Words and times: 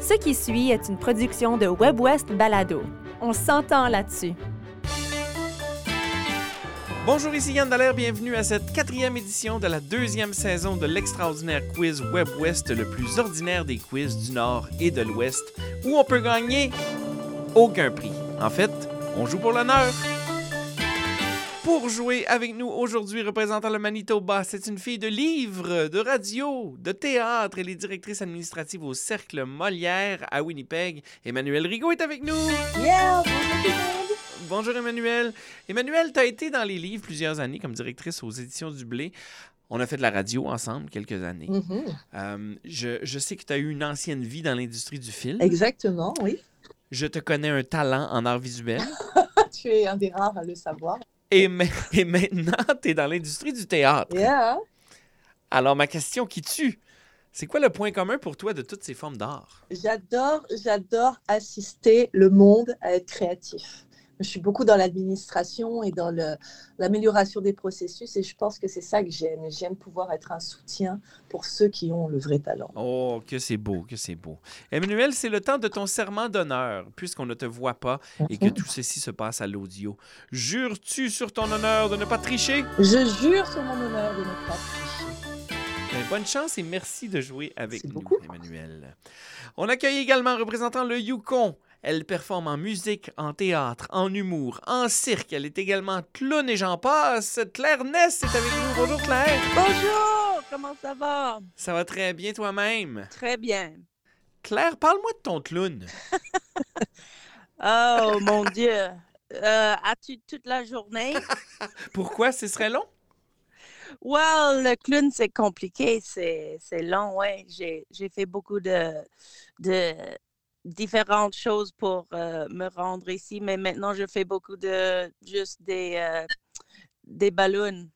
Ce 0.00 0.14
qui 0.14 0.34
suit 0.34 0.70
est 0.70 0.88
une 0.88 0.96
production 0.96 1.56
de 1.56 1.66
WebWest 1.66 2.32
Balado. 2.32 2.82
On 3.20 3.32
s'entend 3.32 3.88
là-dessus. 3.88 4.34
Bonjour, 7.04 7.34
ici 7.34 7.54
Yann 7.54 7.68
Dallaire, 7.68 7.94
bienvenue 7.94 8.36
à 8.36 8.44
cette 8.44 8.72
quatrième 8.72 9.16
édition 9.16 9.58
de 9.58 9.66
la 9.66 9.80
deuxième 9.80 10.34
saison 10.34 10.76
de 10.76 10.86
l'extraordinaire 10.86 11.62
quiz 11.74 12.02
WebWest, 12.02 12.70
le 12.70 12.84
plus 12.84 13.18
ordinaire 13.18 13.64
des 13.64 13.78
quiz 13.78 14.16
du 14.16 14.32
Nord 14.32 14.68
et 14.78 14.90
de 14.90 15.02
l'Ouest, 15.02 15.42
où 15.84 15.96
on 15.96 16.04
peut 16.04 16.20
gagner 16.20 16.70
aucun 17.54 17.90
prix. 17.90 18.12
En 18.40 18.50
fait, 18.50 18.70
on 19.16 19.26
joue 19.26 19.38
pour 19.38 19.52
l'honneur. 19.52 19.92
Pour 21.68 21.90
jouer 21.90 22.26
avec 22.28 22.56
nous 22.56 22.66
aujourd'hui, 22.66 23.20
représentant 23.20 23.68
le 23.68 23.78
Manitoba, 23.78 24.42
c'est 24.42 24.68
une 24.68 24.78
fille 24.78 24.98
de 24.98 25.06
livres, 25.06 25.88
de 25.88 25.98
radio, 25.98 26.74
de 26.78 26.92
théâtre. 26.92 27.58
Elle 27.58 27.68
est 27.68 27.74
directrice 27.74 28.22
administrative 28.22 28.82
au 28.82 28.94
Cercle 28.94 29.44
Molière 29.44 30.26
à 30.30 30.42
Winnipeg. 30.42 31.02
Emmanuel 31.26 31.66
Rigaud 31.66 31.90
est 31.90 32.00
avec 32.00 32.24
nous. 32.24 32.32
Yeah, 32.78 33.22
bonjour 34.48 34.74
Emmanuel. 34.74 35.34
Emmanuel, 35.68 36.10
tu 36.10 36.20
as 36.20 36.24
été 36.24 36.48
dans 36.48 36.64
les 36.64 36.78
livres 36.78 37.02
plusieurs 37.02 37.38
années 37.38 37.58
comme 37.58 37.74
directrice 37.74 38.22
aux 38.22 38.30
éditions 38.30 38.70
du 38.70 38.86
Blé. 38.86 39.12
On 39.68 39.78
a 39.78 39.86
fait 39.86 39.98
de 39.98 40.02
la 40.02 40.10
radio 40.10 40.46
ensemble 40.46 40.88
quelques 40.88 41.22
années. 41.22 41.50
Mhm. 41.50 41.84
Euh, 42.14 42.54
je, 42.64 42.98
je 43.02 43.18
sais 43.18 43.36
que 43.36 43.44
tu 43.44 43.52
as 43.52 43.58
eu 43.58 43.68
une 43.68 43.84
ancienne 43.84 44.22
vie 44.22 44.40
dans 44.40 44.54
l'industrie 44.54 44.98
du 45.00 45.12
film. 45.12 45.38
Exactement, 45.42 46.14
oui. 46.22 46.38
Je 46.90 47.06
te 47.06 47.18
connais 47.18 47.50
un 47.50 47.62
talent 47.62 48.08
en 48.10 48.24
art 48.24 48.38
visuel. 48.38 48.80
Tu 49.50 49.68
es 49.68 49.86
un 49.86 49.96
des 49.96 50.10
rares 50.10 50.36
à 50.36 50.44
le 50.44 50.54
savoir. 50.54 50.98
Et, 51.30 51.48
ma- 51.48 51.64
et 51.92 52.04
maintenant, 52.04 52.52
tu 52.82 52.90
es 52.90 52.94
dans 52.94 53.06
l'industrie 53.06 53.52
du 53.52 53.66
théâtre. 53.66 54.16
Yeah. 54.16 54.58
Alors, 55.50 55.76
ma 55.76 55.86
question 55.86 56.26
qui 56.26 56.42
tue, 56.42 56.80
c'est 57.32 57.46
quoi 57.46 57.60
le 57.60 57.70
point 57.70 57.90
commun 57.92 58.18
pour 58.18 58.36
toi 58.36 58.54
de 58.54 58.62
toutes 58.62 58.84
ces 58.84 58.94
formes 58.94 59.16
d'art? 59.16 59.66
J'adore, 59.70 60.46
j'adore 60.62 61.16
assister 61.26 62.10
le 62.12 62.30
monde 62.30 62.74
à 62.80 62.94
être 62.94 63.06
créatif. 63.06 63.86
Je 64.20 64.28
suis 64.28 64.40
beaucoup 64.40 64.64
dans 64.64 64.76
l'administration 64.76 65.82
et 65.82 65.92
dans 65.92 66.10
l'amélioration 66.78 67.40
des 67.40 67.52
processus 67.52 68.16
et 68.16 68.22
je 68.22 68.34
pense 68.34 68.58
que 68.58 68.66
c'est 68.66 68.80
ça 68.80 69.02
que 69.02 69.10
j'aime. 69.10 69.40
J'aime 69.50 69.76
pouvoir 69.76 70.12
être 70.12 70.32
un 70.32 70.40
soutien 70.40 71.00
pour 71.28 71.44
ceux 71.44 71.68
qui 71.68 71.92
ont 71.92 72.08
le 72.08 72.18
vrai 72.18 72.38
talent. 72.38 72.70
Oh, 72.74 73.22
que 73.26 73.38
c'est 73.38 73.56
beau, 73.56 73.82
que 73.88 73.96
c'est 73.96 74.16
beau. 74.16 74.38
Emmanuel, 74.72 75.12
c'est 75.12 75.28
le 75.28 75.40
temps 75.40 75.58
de 75.58 75.68
ton 75.68 75.86
serment 75.86 76.28
d'honneur, 76.28 76.86
puisqu'on 76.96 77.26
ne 77.26 77.34
te 77.34 77.46
voit 77.46 77.74
pas 77.74 78.00
et 78.28 78.38
que 78.38 78.48
tout 78.48 78.66
ceci 78.66 78.98
se 79.00 79.10
passe 79.10 79.40
à 79.40 79.46
l'audio. 79.46 79.96
Jures-tu 80.32 81.10
sur 81.10 81.32
ton 81.32 81.50
honneur 81.50 81.88
de 81.88 81.96
ne 81.96 82.04
pas 82.04 82.18
tricher? 82.18 82.64
Je 82.78 83.04
jure 83.20 83.46
sur 83.46 83.62
mon 83.62 83.74
honneur 83.74 84.14
de 84.14 84.20
ne 84.20 84.46
pas 84.46 84.56
tricher. 84.56 85.54
Ben, 85.92 86.04
bonne 86.10 86.26
chance 86.26 86.58
et 86.58 86.62
merci 86.62 87.08
de 87.08 87.20
jouer 87.20 87.52
avec 87.56 87.84
nous, 87.84 87.94
beaucoup. 87.94 88.18
Emmanuel. 88.22 88.94
On 89.56 89.68
accueille 89.68 89.98
également 89.98 90.36
représentant 90.36 90.84
le 90.84 90.98
Yukon. 90.98 91.56
Elle 91.82 92.04
performe 92.04 92.48
en 92.48 92.56
musique, 92.56 93.10
en 93.16 93.32
théâtre, 93.32 93.86
en 93.90 94.12
humour, 94.12 94.60
en 94.66 94.88
cirque. 94.88 95.32
Elle 95.32 95.46
est 95.46 95.58
également 95.58 96.02
clown 96.12 96.48
et 96.50 96.56
j'en 96.56 96.76
passe. 96.76 97.38
Claire 97.54 97.84
Ness 97.84 98.22
est 98.24 98.36
avec 98.36 98.52
nous. 98.52 98.74
Bonjour 98.76 99.00
Claire. 99.02 99.40
Bonjour, 99.54 100.42
comment 100.50 100.74
ça 100.82 100.94
va? 100.94 101.38
Ça 101.54 101.72
va 101.72 101.84
très 101.84 102.12
bien 102.14 102.32
toi-même? 102.32 103.06
Très 103.10 103.36
bien. 103.36 103.74
Claire, 104.42 104.76
parle-moi 104.76 105.12
de 105.12 105.18
ton 105.22 105.40
clown. 105.40 105.86
Oh 107.60 108.18
mon 108.20 108.44
Dieu. 108.44 108.70
Euh, 108.70 109.74
As-tu 109.82 110.20
toute 110.20 110.46
la 110.46 110.64
journée? 110.64 111.14
Pourquoi? 111.92 112.30
Ce 112.30 112.46
serait 112.46 112.70
long? 112.70 112.84
Well, 114.00 114.62
le 114.62 114.76
clown, 114.76 115.10
c'est 115.10 115.28
compliqué, 115.28 116.00
c'est 116.00 116.60
long. 116.82 117.18
J'ai 117.48 117.84
j'ai 117.90 118.08
fait 118.08 118.26
beaucoup 118.26 118.60
de, 118.60 118.92
de 119.58 119.92
différentes 120.68 121.34
choses 121.34 121.72
pour 121.72 122.06
euh, 122.14 122.46
me 122.50 122.68
rendre 122.68 123.08
ici, 123.10 123.40
mais 123.40 123.56
maintenant, 123.56 123.94
je 123.94 124.06
fais 124.06 124.24
beaucoup 124.24 124.56
de 124.56 125.12
juste 125.26 125.62
des, 125.62 125.94
euh, 125.96 126.26
des 127.04 127.30
ballons. 127.30 127.88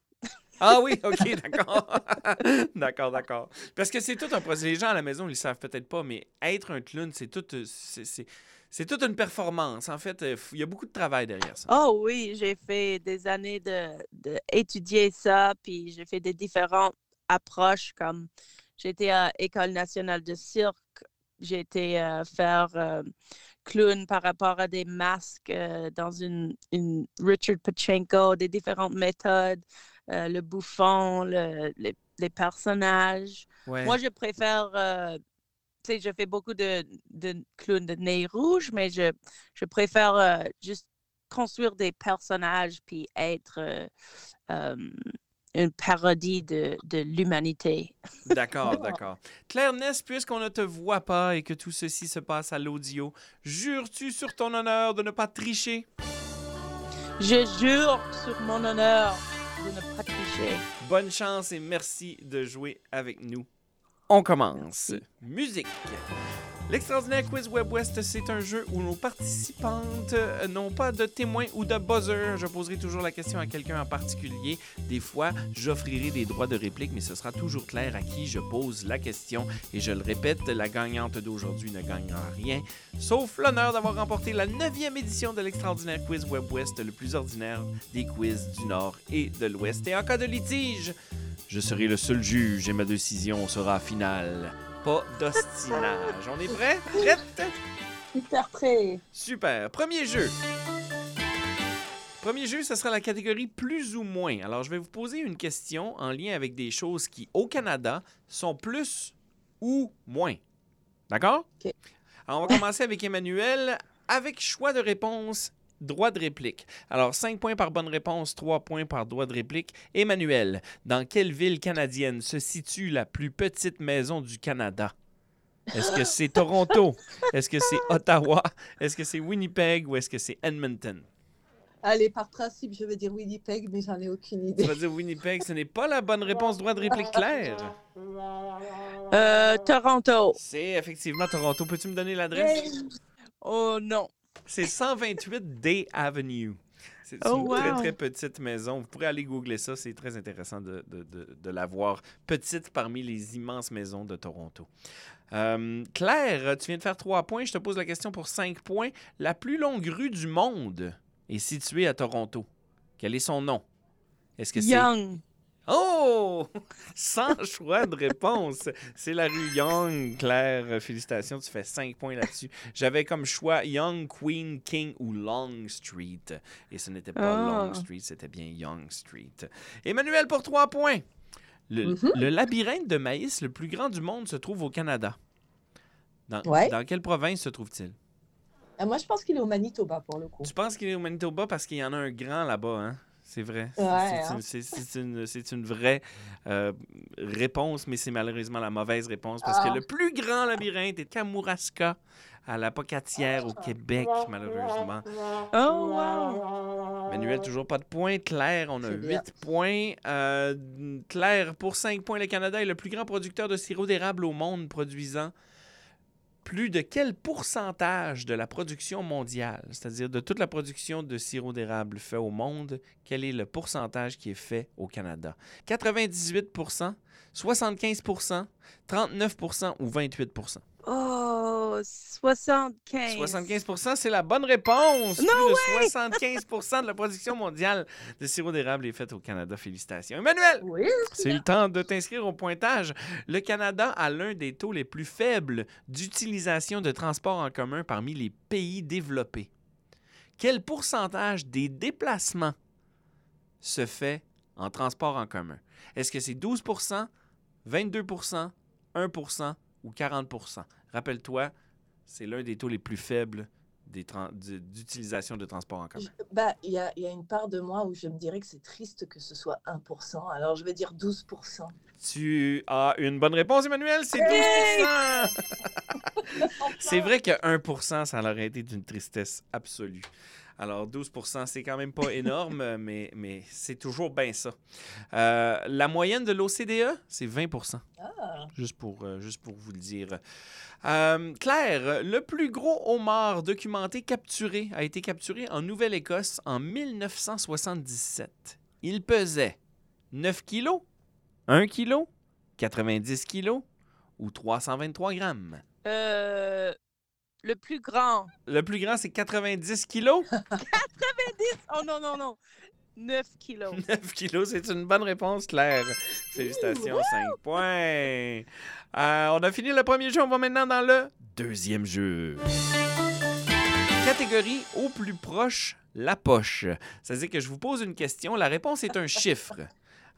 Ah 0.60 0.80
oui, 0.80 1.00
ok, 1.02 1.28
d'accord. 1.42 1.86
d'accord, 2.76 3.10
d'accord. 3.10 3.48
Parce 3.74 3.90
que 3.90 4.00
c'est 4.00 4.16
tout 4.16 4.28
un 4.32 4.40
processus. 4.40 4.68
Les 4.68 4.76
gens 4.76 4.88
à 4.88 4.94
la 4.94 5.02
maison, 5.02 5.26
ils 5.26 5.30
le 5.30 5.34
savent 5.34 5.58
peut-être 5.58 5.88
pas, 5.88 6.02
mais 6.02 6.26
être 6.40 6.70
un 6.70 6.80
clown, 6.80 7.12
c'est 7.12 7.26
tout, 7.28 7.44
euh, 7.54 7.64
c'est, 7.66 8.04
c'est- 8.04 8.26
c'est 8.70 8.86
toute 8.86 9.02
une 9.02 9.14
performance. 9.16 9.88
En 9.88 9.98
fait, 9.98 10.24
il 10.52 10.58
y 10.58 10.62
a 10.62 10.66
beaucoup 10.66 10.86
de 10.86 10.92
travail 10.92 11.26
derrière 11.26 11.58
ça. 11.58 11.68
Oh 11.68 12.00
oui, 12.04 12.34
j'ai 12.36 12.56
fait 12.56 12.98
des 13.00 13.26
années 13.26 13.60
de, 13.60 13.88
de 14.12 14.38
étudier 14.52 15.10
ça, 15.10 15.54
puis 15.62 15.90
j'ai 15.92 16.06
fait 16.06 16.20
des 16.20 16.32
différentes 16.32 16.94
approches 17.28 17.92
comme 17.96 18.28
j'étais 18.78 19.10
à 19.10 19.30
École 19.38 19.72
nationale 19.72 20.22
de 20.22 20.34
cirque, 20.34 20.76
j'ai 21.42 21.60
été 21.60 22.00
euh, 22.00 22.24
faire 22.24 22.68
euh, 22.76 23.02
clown 23.64 24.06
par 24.06 24.22
rapport 24.22 24.60
à 24.60 24.68
des 24.68 24.84
masques 24.84 25.50
euh, 25.50 25.90
dans 25.90 26.10
une, 26.12 26.54
une 26.72 27.06
Richard 27.20 27.58
Pachenko, 27.62 28.36
des 28.36 28.48
différentes 28.48 28.94
méthodes, 28.94 29.62
euh, 30.10 30.28
le 30.28 30.40
bouffon, 30.40 31.24
le- 31.24 31.72
les, 31.76 31.96
les 32.18 32.30
personnages. 32.30 33.46
Ouais. 33.66 33.84
Moi, 33.86 33.98
je 33.98 34.08
préfère, 34.08 34.70
tu 35.82 35.92
sais, 35.94 36.00
je 36.00 36.10
fais 36.16 36.26
beaucoup 36.26 36.54
de, 36.54 36.84
de 37.10 37.44
clowns 37.56 37.86
de 37.86 37.94
nez 37.94 38.26
rouge, 38.26 38.70
mais 38.72 38.90
je, 38.90 39.12
je 39.54 39.64
préfère 39.64 40.44
juste 40.62 40.86
construire 41.28 41.74
des 41.74 41.92
personnages 41.92 42.78
puis 42.86 43.08
être 43.16 43.88
une 45.54 45.70
parodie 45.70 46.42
de, 46.42 46.76
de 46.84 46.98
l'humanité. 46.98 47.94
D'accord, 48.26 48.78
d'accord. 48.82 49.18
Claire 49.48 49.72
Ness, 49.72 50.02
puisqu'on 50.02 50.40
ne 50.40 50.48
te 50.48 50.60
voit 50.60 51.02
pas 51.02 51.36
et 51.36 51.42
que 51.42 51.54
tout 51.54 51.70
ceci 51.70 52.08
se 52.08 52.18
passe 52.18 52.52
à 52.52 52.58
l'audio, 52.58 53.12
jures-tu 53.42 54.12
sur 54.12 54.34
ton 54.34 54.54
honneur 54.54 54.94
de 54.94 55.02
ne 55.02 55.10
pas 55.10 55.26
tricher? 55.26 55.86
Je 57.20 57.46
jure 57.60 58.00
sur 58.24 58.40
mon 58.42 58.64
honneur 58.64 59.14
de 59.64 59.70
ne 59.70 59.96
pas 59.96 60.02
tricher. 60.02 60.56
Bonne 60.88 61.10
chance 61.10 61.52
et 61.52 61.60
merci 61.60 62.18
de 62.22 62.44
jouer 62.44 62.80
avec 62.90 63.20
nous. 63.20 63.46
On 64.08 64.22
commence. 64.22 64.92
Musique. 65.20 65.66
L'extraordinaire 66.70 67.28
quiz 67.28 67.48
Web 67.48 67.70
West, 67.70 68.00
c'est 68.00 68.30
un 68.30 68.40
jeu 68.40 68.64
où 68.72 68.82
nos 68.82 68.94
participantes 68.94 70.14
euh, 70.14 70.48
n'ont 70.48 70.70
pas 70.70 70.90
de 70.90 71.04
témoins 71.04 71.44
ou 71.52 71.66
de 71.66 71.76
buzzer. 71.76 72.38
Je 72.38 72.46
poserai 72.46 72.78
toujours 72.78 73.02
la 73.02 73.12
question 73.12 73.38
à 73.38 73.46
quelqu'un 73.46 73.82
en 73.82 73.84
particulier. 73.84 74.58
Des 74.88 75.00
fois, 75.00 75.32
j'offrirai 75.54 76.10
des 76.10 76.24
droits 76.24 76.46
de 76.46 76.56
réplique, 76.56 76.92
mais 76.94 77.02
ce 77.02 77.14
sera 77.14 77.30
toujours 77.30 77.66
clair 77.66 77.94
à 77.94 78.00
qui 78.00 78.26
je 78.26 78.38
pose 78.38 78.86
la 78.86 78.98
question. 78.98 79.46
Et 79.74 79.80
je 79.80 79.92
le 79.92 80.02
répète, 80.02 80.46
la 80.48 80.68
gagnante 80.68 81.18
d'aujourd'hui 81.18 81.70
ne 81.70 81.82
gagnera 81.82 82.22
rien, 82.36 82.62
sauf 82.98 83.36
l'honneur 83.36 83.74
d'avoir 83.74 83.94
remporté 83.94 84.32
la 84.32 84.46
neuvième 84.46 84.96
édition 84.96 85.34
de 85.34 85.42
l'extraordinaire 85.42 86.02
quiz 86.06 86.24
Web 86.24 86.50
West, 86.50 86.78
le 86.82 86.92
plus 86.92 87.14
ordinaire 87.14 87.60
des 87.92 88.06
quiz 88.06 88.48
du 88.58 88.66
Nord 88.66 88.96
et 89.10 89.28
de 89.28 89.46
l'Ouest. 89.46 89.86
Et 89.88 89.94
en 89.94 90.02
cas 90.02 90.16
de 90.16 90.24
litige, 90.24 90.94
je 91.48 91.60
serai 91.60 91.86
le 91.86 91.98
seul 91.98 92.22
juge 92.22 92.68
et 92.68 92.72
ma 92.72 92.84
décision 92.84 93.46
sera 93.46 93.78
finale. 93.78 94.52
Pas 94.84 95.04
d'ostinage. 95.20 96.28
On 96.28 96.40
est 96.40 96.52
prêt? 96.52 96.80
Prête? 96.86 97.42
Super 98.12 98.48
prêt. 98.48 99.00
Super. 99.12 99.70
Premier 99.70 100.04
jeu. 100.04 100.28
Premier 102.20 102.46
jeu, 102.46 102.64
ce 102.64 102.74
sera 102.74 102.90
la 102.90 103.00
catégorie 103.00 103.46
plus 103.46 103.94
ou 103.94 104.02
moins. 104.02 104.40
Alors, 104.42 104.64
je 104.64 104.70
vais 104.70 104.78
vous 104.78 104.88
poser 104.88 105.18
une 105.18 105.36
question 105.36 105.94
en 105.98 106.10
lien 106.10 106.34
avec 106.34 106.56
des 106.56 106.70
choses 106.72 107.06
qui, 107.06 107.28
au 107.32 107.46
Canada, 107.46 108.02
sont 108.26 108.56
plus 108.56 109.14
ou 109.60 109.92
moins. 110.06 110.34
D'accord? 111.10 111.44
OK. 111.64 111.72
Alors, 112.26 112.42
on 112.42 112.46
va 112.46 112.54
commencer 112.54 112.82
avec 112.82 113.04
Emmanuel. 113.04 113.78
Avec 114.08 114.40
choix 114.40 114.72
de 114.72 114.80
réponse, 114.80 115.52
droit 115.82 116.10
de 116.10 116.20
réplique. 116.20 116.66
Alors, 116.90 117.14
5 117.14 117.38
points 117.38 117.56
par 117.56 117.70
bonne 117.70 117.88
réponse, 117.88 118.34
3 118.34 118.60
points 118.60 118.86
par 118.86 119.06
droit 119.06 119.26
de 119.26 119.34
réplique. 119.34 119.74
Emmanuel, 119.94 120.62
dans 120.86 121.04
quelle 121.06 121.32
ville 121.32 121.60
canadienne 121.60 122.20
se 122.20 122.38
situe 122.38 122.90
la 122.90 123.04
plus 123.04 123.30
petite 123.30 123.80
maison 123.80 124.20
du 124.20 124.38
Canada? 124.38 124.92
Est-ce 125.74 125.92
que 125.92 126.04
c'est 126.04 126.28
Toronto? 126.32 126.94
Est-ce 127.32 127.48
que 127.48 127.58
c'est 127.58 127.80
Ottawa? 127.88 128.42
Est-ce 128.80 128.96
que 128.96 129.04
c'est 129.04 129.20
Winnipeg 129.20 129.88
ou 129.88 129.96
est-ce 129.96 130.10
que 130.10 130.18
c'est 130.18 130.38
Edmonton? 130.42 131.02
Allez, 131.84 132.10
par 132.10 132.30
principe, 132.30 132.74
je 132.74 132.84
vais 132.84 132.94
dire 132.94 133.12
Winnipeg, 133.12 133.68
mais 133.68 133.80
j'en 133.82 134.00
ai 134.00 134.08
aucune 134.08 134.46
idée. 134.46 134.62
Tu 134.62 134.68
vas 134.68 134.76
dire 134.76 134.92
Winnipeg, 134.92 135.42
ce 135.42 135.52
n'est 135.52 135.64
pas 135.64 135.88
la 135.88 136.00
bonne 136.00 136.22
réponse. 136.22 136.56
Droit 136.56 136.74
de 136.74 136.80
réplique 136.80 137.10
claire. 137.10 137.74
Euh, 139.12 139.56
Toronto. 139.58 140.32
C'est 140.36 140.74
effectivement 140.74 141.26
Toronto. 141.26 141.64
Peux-tu 141.64 141.88
me 141.88 141.94
donner 141.94 142.14
l'adresse? 142.14 142.84
Oh 143.40 143.78
non. 143.82 144.08
C'est 144.46 144.66
128 144.66 145.60
Day 145.60 145.86
Avenue. 145.92 146.54
C'est 147.04 147.18
Oh, 147.26 147.54
une 147.54 147.60
très, 147.60 147.72
très 147.74 147.92
petite 147.92 148.38
maison. 148.38 148.80
Vous 148.80 148.86
pourrez 148.86 149.06
aller 149.06 149.24
googler 149.24 149.58
ça. 149.58 149.76
C'est 149.76 149.92
très 149.94 150.16
intéressant 150.16 150.60
de, 150.60 150.82
de- 150.88 151.02
de- 151.02 151.36
de 151.42 151.50
la 151.50 151.66
voir 151.66 152.02
petite 152.26 152.70
parmi 152.70 153.02
les 153.02 153.36
immenses 153.36 153.70
maisons 153.70 154.04
de 154.04 154.16
Toronto. 154.16 154.66
Euh, 155.32 155.84
Claire, 155.94 156.56
tu 156.58 156.66
viens 156.66 156.78
de 156.78 156.82
faire 156.82 156.96
trois 156.96 157.26
points. 157.26 157.44
Je 157.44 157.52
te 157.52 157.58
pose 157.58 157.76
la 157.76 157.84
question 157.84 158.12
pour 158.12 158.28
cinq 158.28 158.60
points. 158.62 158.90
La 159.18 159.34
plus 159.34 159.58
longue 159.58 159.86
rue 159.86 160.10
du 160.10 160.26
monde 160.26 160.94
est 161.28 161.38
située 161.38 161.86
à 161.86 161.94
Toronto. 161.94 162.46
Quel 162.98 163.14
est 163.14 163.18
son 163.20 163.42
nom? 163.42 163.62
Est-ce 164.38 164.52
que 164.52 164.60
c'est 164.60 164.68
Young. 164.70 165.18
Oh! 165.68 166.46
Sans 166.94 167.42
choix 167.44 167.86
de 167.86 167.94
réponse. 167.96 168.68
C'est 168.96 169.14
la 169.14 169.28
rue 169.28 169.50
Young, 169.54 170.16
Claire. 170.18 170.82
Félicitations, 170.82 171.38
tu 171.38 171.50
fais 171.50 171.62
5 171.62 171.96
points 171.96 172.14
là-dessus. 172.16 172.50
J'avais 172.74 173.04
comme 173.04 173.24
choix 173.24 173.64
Young, 173.64 174.08
Queen, 174.08 174.60
King 174.60 174.94
ou 174.98 175.12
Long 175.12 175.68
Street. 175.68 176.18
Et 176.70 176.78
ce 176.78 176.90
n'était 176.90 177.12
pas 177.12 177.20
Ah. 177.62 177.66
Long 177.66 177.74
Street, 177.74 178.00
c'était 178.00 178.28
bien 178.28 178.46
Young 178.46 178.90
Street. 178.90 179.30
Emmanuel 179.84 180.26
pour 180.26 180.42
3 180.42 180.68
points. 180.68 180.98
Le, 181.70 181.94
Mhm. 181.94 182.12
le 182.16 182.28
labyrinthe 182.28 182.88
de 182.88 182.96
maïs 182.98 183.40
le 183.40 183.48
plus 183.48 183.68
grand 183.68 183.88
du 183.88 184.00
monde 184.00 184.26
se 184.28 184.36
trouve 184.36 184.62
au 184.62 184.68
Canada. 184.70 185.16
Dans, 186.28 186.42
Ouais. 186.42 186.68
dans 186.68 186.84
quelle 186.84 187.00
province 187.02 187.40
se 187.42 187.48
trouve-t-il? 187.48 187.92
Ah, 188.78 188.84
moi, 188.86 188.98
je 188.98 189.06
pense 189.06 189.22
qu'il 189.24 189.36
est 189.36 189.40
au 189.40 189.46
Manitoba 189.46 190.00
pour 190.00 190.18
le 190.18 190.26
coup. 190.28 190.42
Tu 190.42 190.52
penses 190.52 190.76
qu'il 190.76 190.88
est 190.88 190.94
au 190.94 190.98
Manitoba 190.98 191.46
parce 191.46 191.66
qu'il 191.66 191.76
y 191.76 191.84
en 191.84 191.92
a 191.92 191.96
un 191.98 192.10
grand 192.10 192.44
là-bas, 192.44 192.78
hein? 192.80 192.98
C'est 193.34 193.42
vrai. 193.42 193.70
C'est- 193.74 193.82
Ouais, 193.82 193.88
c'est 193.88 194.28
hein. 194.28 194.34
une- 194.34 194.42
c'est- 194.42 194.94
une, 195.00 195.26
c'est 195.26 195.52
une 195.52 195.64
vraie 195.64 196.02
euh, 196.46 196.72
réponse, 197.16 197.86
mais 197.86 197.96
c'est 197.96 198.10
malheureusement 198.10 198.58
la 198.60 198.68
mauvaise 198.68 199.06
réponse 199.06 199.40
parce 199.42 199.58
Ah. 199.62 199.70
que 199.70 199.74
le 199.74 199.80
plus 199.80 200.12
grand 200.12 200.44
labyrinthe 200.44 200.98
est 200.98 201.06
Kamouraska, 201.06 201.96
à 202.46 202.58
la 202.58 202.70
Pocatière, 202.70 203.46
au 203.46 203.54
Québec, 203.54 204.06
malheureusement. 204.28 205.00
Oh, 205.54 205.92
wow! 205.94 207.10
Manuel, 207.10 207.40
toujours 207.40 207.66
pas 207.66 207.78
de 207.78 207.84
points. 207.84 208.18
Claire, 208.18 208.66
on 208.70 208.82
a 208.82 208.88
C'est 208.88 208.94
8 208.96 209.06
bien. 209.08 209.22
points. 209.40 209.92
Euh, 210.06 210.54
Claire, 211.08 211.54
pour 211.54 211.76
5 211.76 212.02
points, 212.02 212.18
le 212.18 212.26
Canada 212.26 212.60
est 212.60 212.66
le 212.66 212.74
plus 212.74 212.90
grand 212.90 213.04
producteur 213.06 213.48
de 213.48 213.56
sirop 213.56 213.86
d'érable 213.86 214.24
au 214.26 214.32
monde, 214.32 214.68
produisant 214.68 215.30
plus 216.44 216.70
de 216.70 216.80
quel 216.80 217.14
pourcentage 217.14 218.26
de 218.26 218.34
la 218.34 218.46
production 218.46 219.02
mondiale, 219.02 219.66
c'est-à-dire 219.70 220.08
de 220.08 220.20
toute 220.20 220.38
la 220.38 220.46
production 220.46 221.02
de 221.02 221.18
sirop 221.18 221.52
d'érable 221.52 221.98
fait 221.98 222.16
au 222.16 222.30
monde, 222.30 222.80
quel 223.04 223.24
est 223.24 223.32
le 223.32 223.46
pourcentage 223.46 224.18
qui 224.18 224.30
est 224.30 224.34
fait 224.34 224.68
au 224.76 224.86
Canada? 224.86 225.36
98 225.66 226.52
75% 227.34 228.46
39% 228.88 229.74
ou 229.78 229.88
28% 229.88 230.58
Oh, 230.84 231.78
75. 231.82 233.16
75% 233.16 233.94
c'est 233.96 234.10
la 234.10 234.22
bonne 234.22 234.44
réponse. 234.44 235.20
No 235.20 235.26
Plus 235.76 235.86
de 235.86 235.90
75% 235.90 236.82
de 236.82 236.86
la 236.88 236.94
production 236.94 237.36
mondiale 237.36 237.86
de 238.20 238.26
sirop 238.26 238.50
d'érable 238.50 238.86
est 238.86 238.92
faite 238.92 239.12
au 239.12 239.20
Canada. 239.20 239.56
Félicitations. 239.56 240.18
Emmanuel, 240.18 240.60
Oui, 240.64 240.88
c'est 241.12 241.32
le 241.32 241.40
temps 241.40 241.68
de 241.68 241.82
t'inscrire 241.82 242.26
au 242.26 242.32
pointage. 242.32 242.94
Le 243.28 243.38
Canada 243.40 243.90
a 243.90 244.10
l'un 244.10 244.34
des 244.34 244.54
taux 244.54 244.72
les 244.72 244.84
plus 244.84 245.04
faibles 245.04 245.66
d'utilisation 245.86 246.80
de 246.80 246.90
transport 246.90 247.38
en 247.38 247.50
commun 247.50 247.84
parmi 247.84 248.12
les 248.14 248.30
pays 248.30 248.82
développés. 248.82 249.48
Quel 250.38 250.62
pourcentage 250.62 251.46
des 251.46 251.68
déplacements 251.68 252.54
se 253.60 253.86
fait 253.86 254.22
en 254.56 254.68
transport 254.70 255.16
en 255.16 255.26
commun? 255.28 255.60
Est-ce 255.94 256.10
que 256.10 256.18
c'est 256.18 256.34
12 256.34 256.62
22% 257.68 258.50
1% 258.94 259.54
ou 259.84 259.90
40% 259.90 260.64
Rappelle-toi, 260.92 261.50
c'est 262.04 262.26
l'un 262.26 262.42
des 262.42 262.56
taux 262.56 262.68
les 262.68 262.78
plus 262.78 262.96
faibles 262.96 263.48
d'utilisation 263.86 265.36
de 265.36 265.44
transport 265.44 265.80
en 265.80 265.88
commun. 265.88 266.08
Bah, 266.32 266.54
il 266.62 266.72
y 266.72 266.78
a, 266.78 266.90
il 266.96 267.02
y 267.02 267.06
a 267.06 267.10
une 267.10 267.26
part 267.26 267.48
de 267.48 267.60
moi 267.60 267.84
où 267.84 267.94
je 267.94 268.08
me 268.08 268.18
dirais 268.18 268.40
que 268.40 268.46
c'est 268.46 268.62
triste 268.62 269.06
que 269.06 269.20
ce 269.20 269.34
soit 269.34 269.60
1%. 269.66 270.32
Alors, 270.32 270.56
je 270.56 270.64
vais 270.64 270.72
dire 270.72 270.94
12%. 270.94 271.66
Tu 272.02 272.64
as 272.66 272.94
une 272.98 273.20
bonne 273.20 273.34
réponse, 273.34 273.66
Emmanuel, 273.66 274.04
c'est 274.04 274.18
12% 274.18 275.28
C'est 276.80 277.00
vrai 277.00 277.20
que 277.20 277.30
1% 277.30 278.06
ça 278.06 278.20
aurait 278.20 278.46
été 278.46 278.62
d'une 278.62 278.82
tristesse 278.82 279.44
absolue. 279.52 280.02
Alors, 280.58 280.88
12% 280.88 281.46
c'est 281.46 281.62
quand 281.62 281.76
même 281.76 281.92
pas 281.92 282.12
énorme, 282.12 282.76
mais, 282.80 283.10
mais 283.14 283.42
c'est 283.50 283.76
toujours 283.76 284.10
bien 284.10 284.32
ça. 284.32 284.50
Euh, 285.14 285.58
la 285.66 285.88
moyenne 285.88 286.24
de 286.24 286.32
l'OCDE, 286.32 286.98
c'est 287.08 287.26
20 287.26 287.46
Ah, 287.98 288.46
juste 288.54 288.76
pour, 288.76 289.04
euh, 289.04 289.20
juste 289.20 289.42
pour 289.42 289.54
vous 289.54 289.72
le 289.72 289.78
dire. 289.78 290.18
Euh, 290.84 291.32
Claire, 291.34 292.02
le 292.02 292.20
plus 292.20 292.50
gros 292.50 292.94
homard 292.94 293.42
documenté 293.42 294.02
capturé 294.02 294.70
a 294.74 294.82
été 294.82 295.00
capturé 295.00 295.48
en 295.50 295.62
Nouvelle-Écosse 295.62 296.40
en 296.44 296.58
1977. 296.58 298.58
Il 298.82 299.02
pesait 299.02 299.58
9 300.12 300.44
kilos, 300.44 300.80
1 301.46 301.66
kilo, 301.66 302.08
90 302.56 303.24
kilos 303.24 303.62
ou 304.18 304.30
323 304.30 305.14
grammes. 305.14 305.62
Euh, 305.86 306.72
le 307.42 307.56
plus 307.56 307.80
grand. 307.80 308.26
Le 308.46 308.62
plus 308.62 308.78
grand, 308.78 308.96
c'est 308.96 309.10
90 309.10 309.86
kilos? 309.86 310.24
10. 310.30 310.34
Oh 311.74 311.82
non, 311.86 312.00
non, 312.00 312.16
non. 312.16 312.36
9 312.96 313.26
kilos. 313.38 313.74
9 313.88 314.12
kilos, 314.12 314.50
c'est 314.50 314.68
une 314.68 314.84
bonne 314.84 315.02
réponse, 315.02 315.46
Claire. 315.46 315.84
Félicitations, 316.34 317.00
5 317.10 317.26
points. 317.42 317.60
Euh, 317.60 318.44
on 318.94 319.42
a 319.42 319.52
fini 319.52 319.70
le 319.70 319.82
premier 319.82 320.10
jeu, 320.10 320.22
on 320.22 320.28
va 320.28 320.38
maintenant 320.38 320.66
dans 320.66 320.86
le 320.86 321.10
deuxième 321.36 321.84
jeu. 321.84 322.36
Catégorie 324.04 324.62
au 324.76 324.88
plus 324.88 325.14
proche, 325.14 325.76
la 325.94 326.16
poche. 326.16 326.66
C'est-à-dire 327.02 327.30
que 327.30 327.40
je 327.40 327.48
vous 327.48 327.58
pose 327.58 327.82
une 327.82 327.94
question, 327.94 328.36
la 328.36 328.48
réponse 328.48 328.84
est 328.84 328.96
un 328.96 329.06
chiffre. 329.08 329.54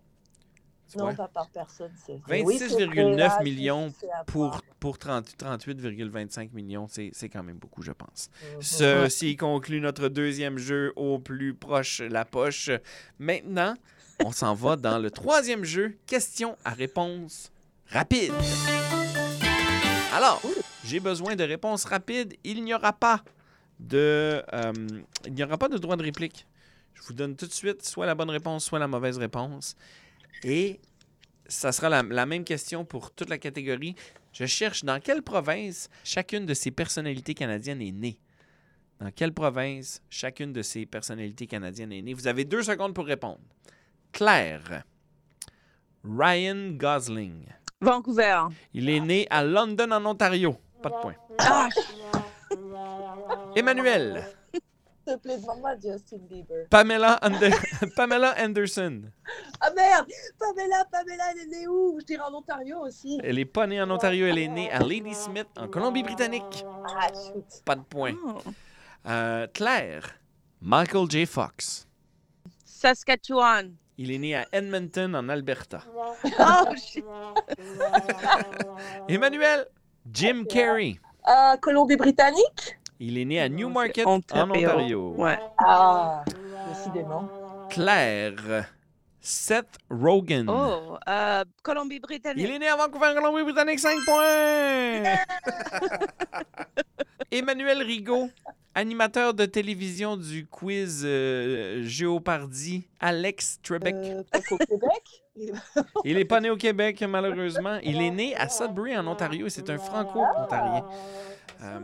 Non, 0.95 1.15
pas 1.15 1.27
par 1.27 1.49
personne. 1.49 1.91
c'est 2.05 2.17
vrai. 2.17 2.43
Oui, 2.45 2.57
c'est 2.59 2.67
26,9 2.67 2.85
vrai, 2.85 3.15
là, 3.15 3.37
je 3.39 3.43
millions. 3.43 3.91
Pour, 4.27 4.61
pour 4.79 4.99
30 4.99 5.35
38,25 5.39 6.51
millions, 6.53 6.87
c'est 6.87 7.09
c'est 7.13 7.29
quand 7.29 7.41
même 7.41 7.57
beaucoup, 7.57 7.81
je 7.81 7.91
pense. 7.91 8.29
Mhm. 8.55 8.61
Ceci 8.61 9.35
conclut 9.35 9.81
notre 9.81 10.09
deuxième 10.09 10.59
jeu 10.59 10.93
au 10.95 11.17
plus 11.17 11.55
proche 11.55 12.01
la 12.01 12.23
poche. 12.25 12.69
Maintenant, 13.17 13.73
on 14.23 14.31
s'en 14.31 14.53
va 14.53 14.75
dans 14.75 14.99
le 14.99 15.09
troisième 15.09 15.63
jeu, 15.63 15.97
question 16.05 16.55
à 16.65 16.71
réponse 16.73 17.51
rapide. 17.87 18.33
Alors, 20.13 20.39
j'ai 20.83 20.99
besoin 20.99 21.35
de 21.35 21.43
réponses 21.43 21.85
rapides. 21.85 22.35
Il 22.43 22.63
n'y 22.63 22.75
aura 22.75 22.93
pas 22.93 23.23
de, 23.79 24.43
euh, 24.53 24.73
il 25.25 25.33
n'y 25.33 25.43
aura 25.43 25.57
pas 25.57 25.69
de 25.69 25.77
droit 25.77 25.95
de 25.95 26.03
réplique. 26.03 26.45
Je 26.93 27.01
vous 27.03 27.13
donne 27.13 27.35
tout 27.35 27.47
de 27.47 27.51
suite 27.51 27.83
soit 27.83 28.05
la 28.05 28.15
bonne 28.15 28.29
réponse, 28.29 28.65
soit 28.65 28.79
la 28.79 28.87
mauvaise 28.87 29.17
réponse. 29.17 29.75
Et 30.43 30.79
ça 31.47 31.71
sera 31.71 31.89
la, 31.89 32.03
la 32.03 32.25
même 32.25 32.43
question 32.43 32.85
pour 32.85 33.11
toute 33.11 33.29
la 33.29 33.37
catégorie. 33.37 33.95
Je 34.31 34.45
cherche 34.45 34.83
dans 34.83 34.99
quelle 34.99 35.21
province 35.21 35.89
chacune 36.03 36.45
de 36.45 36.53
ces 36.53 36.71
personnalités 36.71 37.33
canadiennes 37.33 37.81
est 37.81 37.91
née. 37.91 38.19
Dans 38.99 39.11
quelle 39.11 39.33
province 39.33 40.01
chacune 40.09 40.53
de 40.53 40.61
ces 40.61 40.85
personnalités 40.85 41.47
canadiennes 41.47 41.91
est 41.91 42.01
née? 42.01 42.13
Vous 42.13 42.27
avez 42.27 42.45
deux 42.45 42.63
secondes 42.63 42.93
pour 42.93 43.05
répondre. 43.05 43.41
Claire. 44.11 44.83
Ryan 46.03 46.71
Gosling. 46.71 47.45
Vancouver. 47.81 48.43
Il 48.73 48.89
est 48.89 48.99
né 48.99 49.27
à 49.29 49.43
London, 49.43 49.91
en 49.91 50.05
Ontario. 50.05 50.55
Pas 50.81 50.89
de 50.89 50.95
point. 51.01 51.15
Ah, 51.39 51.69
Emmanuel. 53.55 54.23
S'il 55.05 55.15
te 55.17 55.21
plaît, 55.21 55.37
demande-moi 55.37 55.71
Justin 55.83 56.17
Bieber. 56.29 56.65
Pamela, 56.69 57.19
Ander- 57.21 57.51
Pamela 57.97 58.35
Anderson. 58.39 59.01
Ah 59.59 59.69
merde! 59.75 60.07
Pamela, 60.39 60.85
Pamela, 60.89 61.23
elle 61.33 61.39
est 61.41 61.47
née 61.59 61.67
où? 61.67 61.97
Je 61.99 62.05
dirais 62.05 62.23
en 62.25 62.33
Ontario 62.33 62.79
aussi. 62.79 63.19
Elle 63.21 63.35
n'est 63.35 63.43
pas 63.43 63.67
née 63.67 63.81
en 63.81 63.91
Ontario, 63.91 64.25
elle 64.27 64.37
est 64.37 64.47
née 64.47 64.71
à 64.71 64.79
Ladysmith, 64.79 65.47
en 65.57 65.67
Colombie-Britannique. 65.67 66.65
Ah, 66.87 67.07
shoot. 67.09 67.43
Pas 67.65 67.75
de 67.75 67.81
point. 67.81 68.15
oh. 68.25 68.37
Euh, 69.05 69.45
Claire. 69.53 70.05
Michael 70.61 71.09
J. 71.09 71.25
Fox. 71.25 71.85
Saskatchewan. 72.63 73.75
Il 73.97 74.09
est 74.09 74.17
né 74.17 74.35
à 74.35 74.45
Edmonton, 74.53 75.13
en 75.15 75.27
Alberta. 75.27 75.83
Oh, 76.39 76.75
shit. 76.77 77.03
Emmanuel. 79.09 79.65
Jim 80.11 80.45
Carrey. 80.49 80.99
Ah, 81.25 81.55
Colombie-Britannique? 81.61 82.77
Il 82.99 83.17
est 83.17 83.25
né 83.25 83.39
à 83.39 83.49
Newmarket, 83.49 84.05
Ontario. 84.05 84.43
en 84.43 84.49
Ontario. 84.49 85.13
Ouais. 85.17 85.39
Ah, 85.57 86.23
décidément. 86.69 87.29
Claire. 87.69 88.67
Seth 89.25 89.77
Rogen. 89.89 90.49
Oh, 90.49 90.97
euh, 91.07 91.45
Colombie-Britannique. 91.63 92.43
Il 92.43 92.51
est 92.53 92.59
né 92.59 92.67
à 92.67 92.75
Vancouver, 92.75 93.13
Colombie-Britannique, 93.15 93.79
5 93.79 93.97
points! 94.05 95.03
Emmanuel 97.31 97.81
Rigaud, 97.83 98.29
animateur 98.75 99.33
de 99.33 99.45
télévision 99.45 100.17
du 100.17 100.45
quiz 100.45 101.03
euh, 101.05 101.83
Géopardy, 101.83 102.85
Alex 102.99 103.61
Trebek. 103.63 103.95
Euh, 103.95 104.23
pas 104.29 104.41
qu'au 104.41 104.57
Québec? 104.57 105.23
Il 106.03 106.15
n'est 106.17 106.25
pas 106.25 106.41
né 106.41 106.49
au 106.49 106.57
Québec, 106.57 107.01
malheureusement. 107.07 107.79
Il 107.81 108.01
est 108.01 108.11
né 108.11 108.35
à 108.35 108.49
Sudbury, 108.49 108.97
en 108.97 109.07
Ontario, 109.07 109.47
et 109.47 109.49
c'est 109.49 109.69
un 109.69 109.77
franco-ontarien. 109.77 110.85
Euh, 111.63 111.79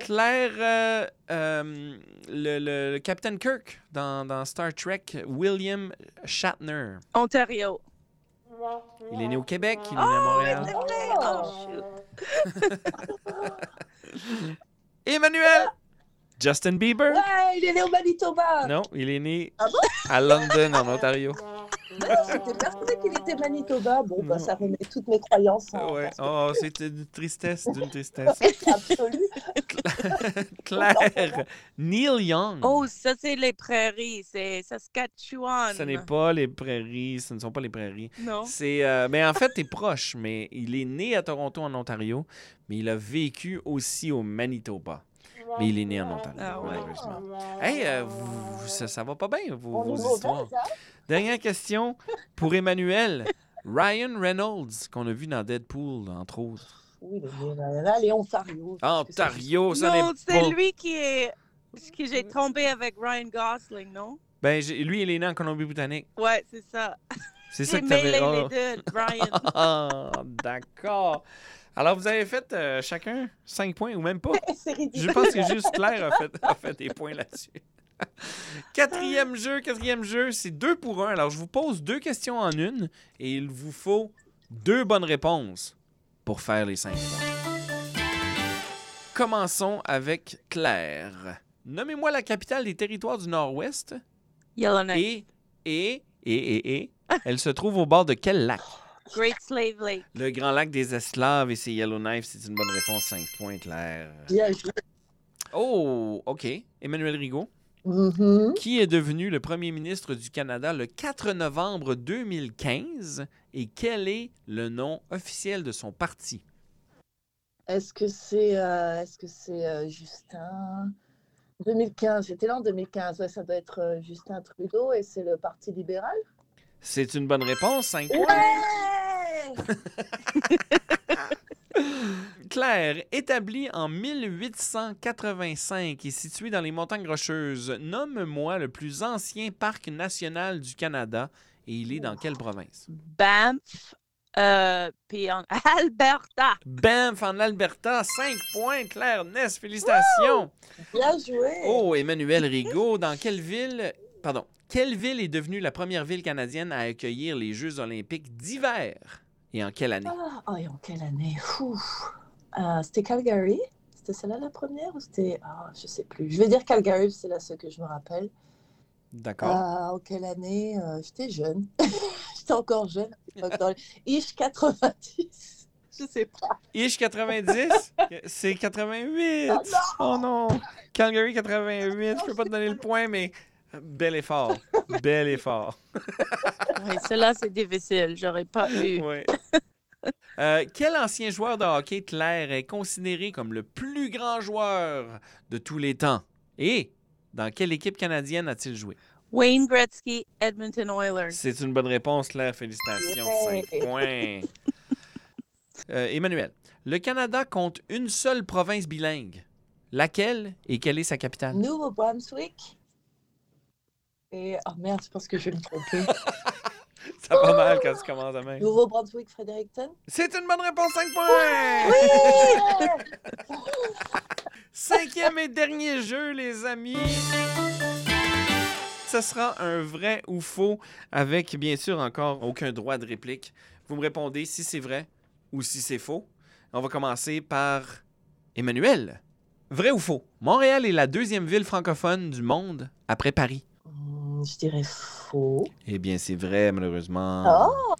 Claire, 0.00 0.52
euh, 0.58 1.06
euh, 1.30 1.96
le, 2.28 2.58
le- 2.58 2.92
le 2.92 2.98
capitaine 2.98 3.38
Kirk 3.38 3.80
dans, 3.92 4.26
dans 4.26 4.44
Star 4.44 4.74
Trek, 4.74 5.02
William 5.26 5.92
Shatner. 6.24 6.96
Ontario. 7.14 7.80
Il 9.12 9.22
est 9.22 9.28
né 9.28 9.36
au 9.36 9.42
Québec, 9.42 9.78
il 9.90 9.94
est 9.98 10.00
né 10.00 10.02
à 10.02 10.20
Montréal. 10.20 10.62
C'est 10.66 10.72
vrai. 10.72 10.84
Oh, 11.20 11.42
shoot. 11.64 11.84
Emmanuel! 15.06 15.68
Justin 16.38 16.72
Bieber? 16.76 17.12
Ouais, 17.14 17.56
il 17.58 17.64
est 17.64 17.72
né 17.72 17.82
au 17.82 17.88
Manitoba. 17.88 18.66
Non, 18.66 18.82
il 18.92 19.08
est 19.08 19.18
né 19.20 19.52
Ah 19.58 19.66
à 20.10 20.20
London, 20.20 20.74
en 20.74 20.86
Ontario. 20.94 21.32
J'étais 22.00 22.54
persuadée 22.58 22.98
qu'il 23.02 23.12
était 23.12 23.34
Manitoba. 23.36 24.02
Bon, 24.02 24.22
bah, 24.22 24.38
ça 24.38 24.54
remet 24.54 24.76
toutes 24.90 25.08
mes 25.08 25.20
croyances 25.20 25.72
en 25.72 25.94
Ouais. 25.94 26.10
Oh, 26.18 26.50
c'est 26.60 26.80
une 26.80 27.06
tristesse 27.06 27.68
d'une 27.72 27.88
tristesse. 27.88 28.38
absolue. 28.66 29.18
Claire, 30.64 31.44
Neil 31.78 32.26
Young. 32.26 32.58
Oh, 32.62 32.84
ça, 32.88 33.14
c'est 33.18 33.36
les 33.36 33.52
prairies. 33.52 34.24
C'est 34.30 34.62
Saskatchewan. 34.62 35.74
Ce 35.76 35.82
n'est 35.82 35.98
pas 35.98 36.32
les 36.32 36.48
prairies, 36.48 37.20
ce 37.20 37.34
ne 37.34 37.38
sont 37.38 37.50
pas 37.50 37.60
les 37.60 37.68
prairies. 37.68 38.10
Non. 38.20 38.44
C'est, 38.46 38.84
euh, 38.84 39.08
ben 39.08 39.28
en 39.28 39.34
fait, 39.34 39.50
t'es 39.54 39.64
proche, 39.64 40.14
mais 40.16 40.48
il 40.52 40.74
est 40.74 40.84
né 40.84 41.16
à 41.16 41.22
Toronto, 41.22 41.62
en 41.62 41.74
Ontario, 41.74 42.26
mais 42.68 42.78
il 42.78 42.88
a 42.88 42.96
vécu 42.96 43.60
aussi 43.64 44.12
au 44.12 44.22
Manitoba. 44.22 45.02
Mais 45.58 45.68
il 45.68 45.78
est 45.78 45.84
né 45.84 46.00
en 46.00 46.16
Ontario, 46.16 46.40
Ah 46.40 46.60
ouais. 46.60 46.68
malheureusement. 46.70 47.20
Hey, 47.60 47.82
euh, 47.86 48.04
vous- 48.04 48.56
vous- 48.58 48.68
ça, 48.68 48.88
ça 48.88 49.04
va 49.04 49.14
pas 49.14 49.28
bien, 49.28 49.54
vos, 49.54 49.94
histoires. 49.96 50.46
Dernière 51.08 51.38
question 51.38 51.96
pour 52.34 52.54
Emmanuel. 52.54 53.24
Ryan 53.64 54.18
Reynolds, 54.18 54.88
qu'on 54.92 55.06
a 55.08 55.12
vu 55.12 55.26
dans 55.26 55.42
Deadpool, 55.42 56.08
entre 56.10 56.38
autres. 56.38 56.82
Oui, 57.00 57.20
il 57.22 57.24
est 57.26 57.54
né 57.54 57.82
là, 57.82 57.94
allez, 57.96 58.12
Ontario. 58.12 58.78
Ontario, 58.82 59.74
ça 59.74 59.90
n'est 59.92 60.02
Non, 60.02 60.08
pas... 60.12 60.14
c'est 60.28 60.48
lui 60.50 60.72
qui 60.72 60.96
est. 60.96 61.32
que 61.96 62.06
j'ai 62.06 62.24
tombé 62.24 62.66
avec 62.66 62.94
Ryan 63.00 63.24
Gosling, 63.32 63.92
non? 63.92 64.18
Ben, 64.42 64.60
j'ai- 64.62 64.82
lui, 64.84 65.02
il 65.02 65.10
est 65.10 65.18
né 65.18 65.26
en 65.26 65.34
Colombie-Britannique. 65.34 66.06
Ouais, 66.18 66.44
c'est 66.50 66.64
ça. 66.70 66.96
C'est 67.52 67.64
ça 67.64 67.76
J'ai 67.78 67.82
que 67.82 67.88
t'avais... 67.88 68.02
mêlé 68.04 68.18
oh. 68.22 68.48
les 68.48 68.48
deux, 68.76 68.82
Ryan. 68.94 69.26
Ah, 69.54 70.10
d'accord. 70.42 71.22
Alors, 71.78 71.94
vous 71.94 72.06
avez 72.06 72.24
fait 72.24 72.50
euh, 72.54 72.80
chacun 72.80 73.28
5 73.44 73.74
points 73.74 73.94
ou 73.94 74.00
même 74.00 74.18
pas? 74.18 74.32
Je 74.94 75.10
pense 75.12 75.28
que 75.28 75.42
juste 75.42 75.70
Claire 75.72 76.10
a 76.10 76.16
fait, 76.16 76.32
a 76.40 76.54
fait 76.54 76.78
des 76.78 76.88
points 76.88 77.12
là-dessus. 77.12 77.50
quatrième 78.72 79.36
jeu, 79.36 79.60
quatrième 79.60 80.02
jeu, 80.02 80.32
c'est 80.32 80.50
deux 80.50 80.76
pour 80.76 81.06
un. 81.06 81.10
Alors, 81.10 81.28
je 81.28 81.36
vous 81.36 81.46
pose 81.46 81.82
deux 81.82 81.98
questions 81.98 82.38
en 82.38 82.50
une 82.50 82.88
et 83.20 83.36
il 83.36 83.48
vous 83.48 83.72
faut 83.72 84.12
deux 84.50 84.84
bonnes 84.84 85.04
réponses 85.04 85.76
pour 86.24 86.40
faire 86.40 86.64
les 86.64 86.76
cinq 86.76 86.94
points. 86.94 88.02
Commençons 89.14 89.82
avec 89.84 90.38
Claire. 90.48 91.40
Nommez-moi 91.66 92.10
la 92.10 92.22
capitale 92.22 92.64
des 92.64 92.74
territoires 92.74 93.18
du 93.18 93.28
Nord-Ouest 93.28 93.94
Yellowknife. 94.56 94.96
et, 94.96 95.26
et, 95.64 96.02
et, 96.24 96.56
et, 96.56 96.76
et, 96.76 96.92
elle 97.24 97.38
se 97.38 97.50
trouve 97.50 97.76
au 97.76 97.86
bord 97.86 98.04
de 98.04 98.14
quel 98.14 98.46
lac? 98.46 98.60
Great 99.14 99.36
Slave 99.40 99.80
Lake. 99.80 100.04
Le 100.14 100.30
grand 100.30 100.50
lac 100.50 100.70
des 100.70 100.94
Esclaves 100.94 101.50
et 101.50 101.56
c'est 101.56 101.72
Yellowknife, 101.72 102.24
c'est 102.24 102.46
une 102.46 102.54
bonne 102.54 102.70
réponse, 102.70 103.04
5 103.04 103.20
points, 103.38 103.58
Claire. 103.58 104.10
Bien 104.28 104.52
joué. 104.52 104.72
Oh, 105.52 106.22
OK. 106.26 106.46
Emmanuel 106.80 107.16
Rigaud. 107.16 107.48
Mhm. 107.84 108.54
Qui 108.54 108.80
est 108.80 108.88
devenu 108.88 109.30
le 109.30 109.38
premier 109.38 109.70
ministre 109.70 110.14
du 110.14 110.30
Canada 110.30 110.72
le 110.72 110.86
4 110.86 111.32
novembre 111.32 111.94
2015 111.94 113.26
et 113.54 113.66
quel 113.66 114.08
est 114.08 114.32
le 114.48 114.68
nom 114.68 115.00
officiel 115.10 115.62
de 115.62 115.70
son 115.70 115.92
parti? 115.92 116.42
Est-ce 117.68 117.94
que 117.94 118.08
c'est 118.08 118.58
euh, 118.58 119.02
est-ce 119.02 119.16
que 119.18 119.28
c'est 119.28 119.66
euh, 119.66 119.88
Justin? 119.88 120.92
2015, 121.64 122.26
j'étais 122.26 122.48
là 122.48 122.56
en 122.56 122.60
2015, 122.60 123.20
ouais, 123.20 123.28
ça 123.28 123.42
doit 123.42 123.56
être 123.56 123.78
euh, 123.80 124.00
Justin 124.02 124.42
Trudeau 124.42 124.92
et 124.92 125.02
c'est 125.02 125.22
le 125.22 125.36
Parti 125.36 125.72
libéral? 125.72 126.16
C'est 126.80 127.14
une 127.14 127.26
bonne 127.26 127.44
réponse, 127.44 127.86
5 127.86 128.08
points. 128.08 128.18
Ouais 128.18 128.95
Claire, 132.50 133.02
établi 133.12 133.68
en 133.72 133.88
1885 133.88 136.04
et 136.04 136.10
situé 136.10 136.50
dans 136.50 136.60
les 136.60 136.72
montagnes 136.72 137.06
rocheuses, 137.06 137.70
nomme-moi 137.80 138.58
le 138.58 138.68
plus 138.68 139.02
ancien 139.02 139.50
parc 139.50 139.88
national 139.88 140.60
du 140.60 140.74
Canada 140.74 141.30
et 141.66 141.72
il 141.74 141.90
est 141.92 142.00
dans 142.00 142.16
quelle 142.16 142.34
province? 142.34 142.86
Banff. 142.88 143.94
Euh, 144.38 144.90
puis 145.08 145.32
en 145.32 145.44
Alberta. 145.78 146.56
Banff 146.66 147.22
en 147.22 147.40
Alberta, 147.40 148.04
5 148.04 148.36
points, 148.52 148.84
Claire 148.84 149.24
Ness, 149.24 149.58
félicitations! 149.58 150.50
Bien 150.92 151.16
joué. 151.18 151.62
Oh, 151.64 151.94
Emmanuel 151.94 152.44
Rigaud, 152.44 152.98
dans 152.98 153.16
quelle 153.18 153.40
ville, 153.40 153.94
pardon, 154.22 154.46
quelle 154.68 154.94
ville 154.94 155.20
est 155.20 155.28
devenue 155.28 155.60
la 155.60 155.72
première 155.72 156.04
ville 156.04 156.22
canadienne 156.22 156.70
à 156.70 156.80
accueillir 156.80 157.34
les 157.36 157.54
Jeux 157.54 157.80
olympiques 157.80 158.36
d'hiver? 158.36 159.22
Et 159.56 159.64
en 159.64 159.70
quelle 159.70 159.94
année? 159.94 160.10
Ah, 160.10 160.42
oh, 160.48 160.56
et 160.56 160.68
en 160.68 160.78
quelle 160.82 161.02
année? 161.02 161.34
Euh, 162.58 162.82
C'était 162.82 163.02
Calgary? 163.02 163.58
C'était 163.88 164.12
celle-là 164.12 164.38
la 164.38 164.50
première 164.50 164.94
ou 164.94 165.00
c'était. 165.00 165.40
Ah, 165.42 165.70
je 165.74 165.86
sais 165.86 166.04
plus. 166.04 166.30
Je 166.30 166.36
vais 166.38 166.46
dire 166.46 166.62
Calgary, 166.62 167.10
c'est 167.10 167.26
la 167.28 167.40
seule 167.40 167.56
que 167.56 167.70
je 167.70 167.80
me 167.80 167.86
rappelle. 167.86 168.28
D'accord. 169.14 169.48
Ah, 169.50 169.94
en 169.94 169.98
quelle 169.98 170.26
année? 170.26 170.78
Euh, 170.78 171.00
J'étais 171.02 171.30
jeune. 171.30 171.66
J'étais 172.38 172.52
encore 172.52 172.86
jeune. 172.86 173.08
Dans 173.34 173.74
Ish 174.04 174.34
90. 174.34 175.68
Je 175.98 176.04
sais 176.06 176.26
pas. 176.26 176.60
Ish 176.74 176.98
90, 176.98 177.94
c'est 178.26 178.56
88. 178.56 179.52
Oh 180.00 180.18
non! 180.20 180.48
Calgary 180.92 181.32
88, 181.32 182.18
je 182.20 182.24
peux 182.26 182.34
pas 182.34 182.44
te 182.44 182.50
donner 182.50 182.68
le 182.68 182.76
point, 182.76 183.08
mais 183.08 183.32
bel 183.82 184.14
effort. 184.16 184.56
Bel 185.02 185.28
effort. 185.28 185.78
Oui, 186.84 186.94
cela, 187.08 187.32
c'est 187.32 187.52
difficile. 187.52 188.14
J'aurais 188.16 188.44
pas 188.44 188.70
eu. 188.70 189.00
Ouais. 189.00 189.24
Euh, 190.38 190.64
quel 190.74 190.94
ancien 190.94 191.30
joueur 191.30 191.56
de 191.56 191.64
hockey 191.64 192.02
Claire 192.02 192.52
est 192.52 192.64
considéré 192.64 193.32
comme 193.32 193.54
le 193.54 193.62
plus 193.62 194.10
grand 194.10 194.40
joueur 194.40 195.18
de 195.48 195.58
tous 195.58 195.78
les 195.78 195.94
temps? 195.94 196.22
Et 196.58 196.92
dans 197.32 197.50
quelle 197.50 197.72
équipe 197.72 197.96
canadienne 197.96 198.46
a-t-il 198.46 198.76
joué? 198.76 198.96
Wayne 199.32 199.66
Gretzky, 199.66 200.26
Edmonton 200.40 200.90
Oilers. 200.90 201.32
C'est 201.32 201.60
une 201.60 201.72
bonne 201.72 201.86
réponse, 201.86 202.28
Claire. 202.28 202.54
Félicitations. 202.54 203.26
Yeah. 203.26 203.62
5 203.70 203.80
points. 203.84 204.40
Euh, 205.90 206.08
Emmanuel, 206.10 206.52
le 206.84 206.98
Canada 206.98 207.44
compte 207.44 207.80
une 207.88 208.08
seule 208.08 208.44
province 208.44 208.86
bilingue. 208.86 209.44
Laquelle 209.92 210.54
et 210.66 210.78
quelle 210.78 210.98
est 210.98 211.04
sa 211.04 211.16
capitale? 211.16 211.56
Nouveau-Brunswick. 211.56 212.75
Et. 214.32 214.56
Oh 214.66 214.72
merde, 214.76 215.00
je 215.04 215.08
pense 215.08 215.28
que 215.28 215.38
je 215.38 215.50
vais 215.50 215.56
me 215.56 215.62
tromper. 215.62 216.02
Ça 217.22 217.36
va 217.40 217.54
mal 217.54 217.78
quand 217.80 217.94
tu 217.94 218.02
commences 218.04 218.34
à 218.34 218.42
main. 218.42 218.58
Nouveau-Brunswick, 218.58 219.28
Fredericton? 219.28 219.94
C'est 220.08 220.34
une 220.34 220.46
bonne 220.48 220.60
réponse, 220.60 220.92
5 220.92 221.12
points! 221.14 221.26
Cinquième 224.72 225.38
et 225.38 225.48
dernier 225.48 226.02
jeu, 226.02 226.32
les 226.32 226.64
amis. 226.64 226.96
Ce 229.06 229.20
sera 229.20 229.60
un 229.62 229.82
vrai 229.82 230.22
ou 230.26 230.40
faux 230.40 230.80
avec, 231.12 231.56
bien 231.56 231.76
sûr, 231.76 232.00
encore 232.00 232.42
aucun 232.42 232.72
droit 232.72 232.98
de 232.98 233.06
réplique. 233.06 233.54
Vous 233.88 233.94
me 233.94 234.00
répondez 234.00 234.44
si 234.44 234.64
c'est 234.64 234.80
vrai 234.80 235.06
ou 235.52 235.62
si 235.62 235.80
c'est 235.80 235.98
faux. 235.98 236.26
On 236.72 236.80
va 236.80 236.88
commencer 236.88 237.40
par 237.40 237.84
Emmanuel. 238.56 239.20
Vrai 239.70 239.92
ou 239.92 239.98
faux? 240.00 240.24
Montréal 240.40 240.84
est 240.84 240.92
la 240.92 241.06
deuxième 241.06 241.46
ville 241.46 241.64
francophone 241.64 242.30
du 242.30 242.42
monde 242.42 242.90
après 243.06 243.30
Paris. 243.32 243.64
Je 244.46 244.56
dirais 244.58 244.82
faux. 244.84 245.64
Eh 245.86 245.98
bien, 245.98 246.18
c'est 246.18 246.36
vrai, 246.36 246.70
malheureusement. 246.72 247.44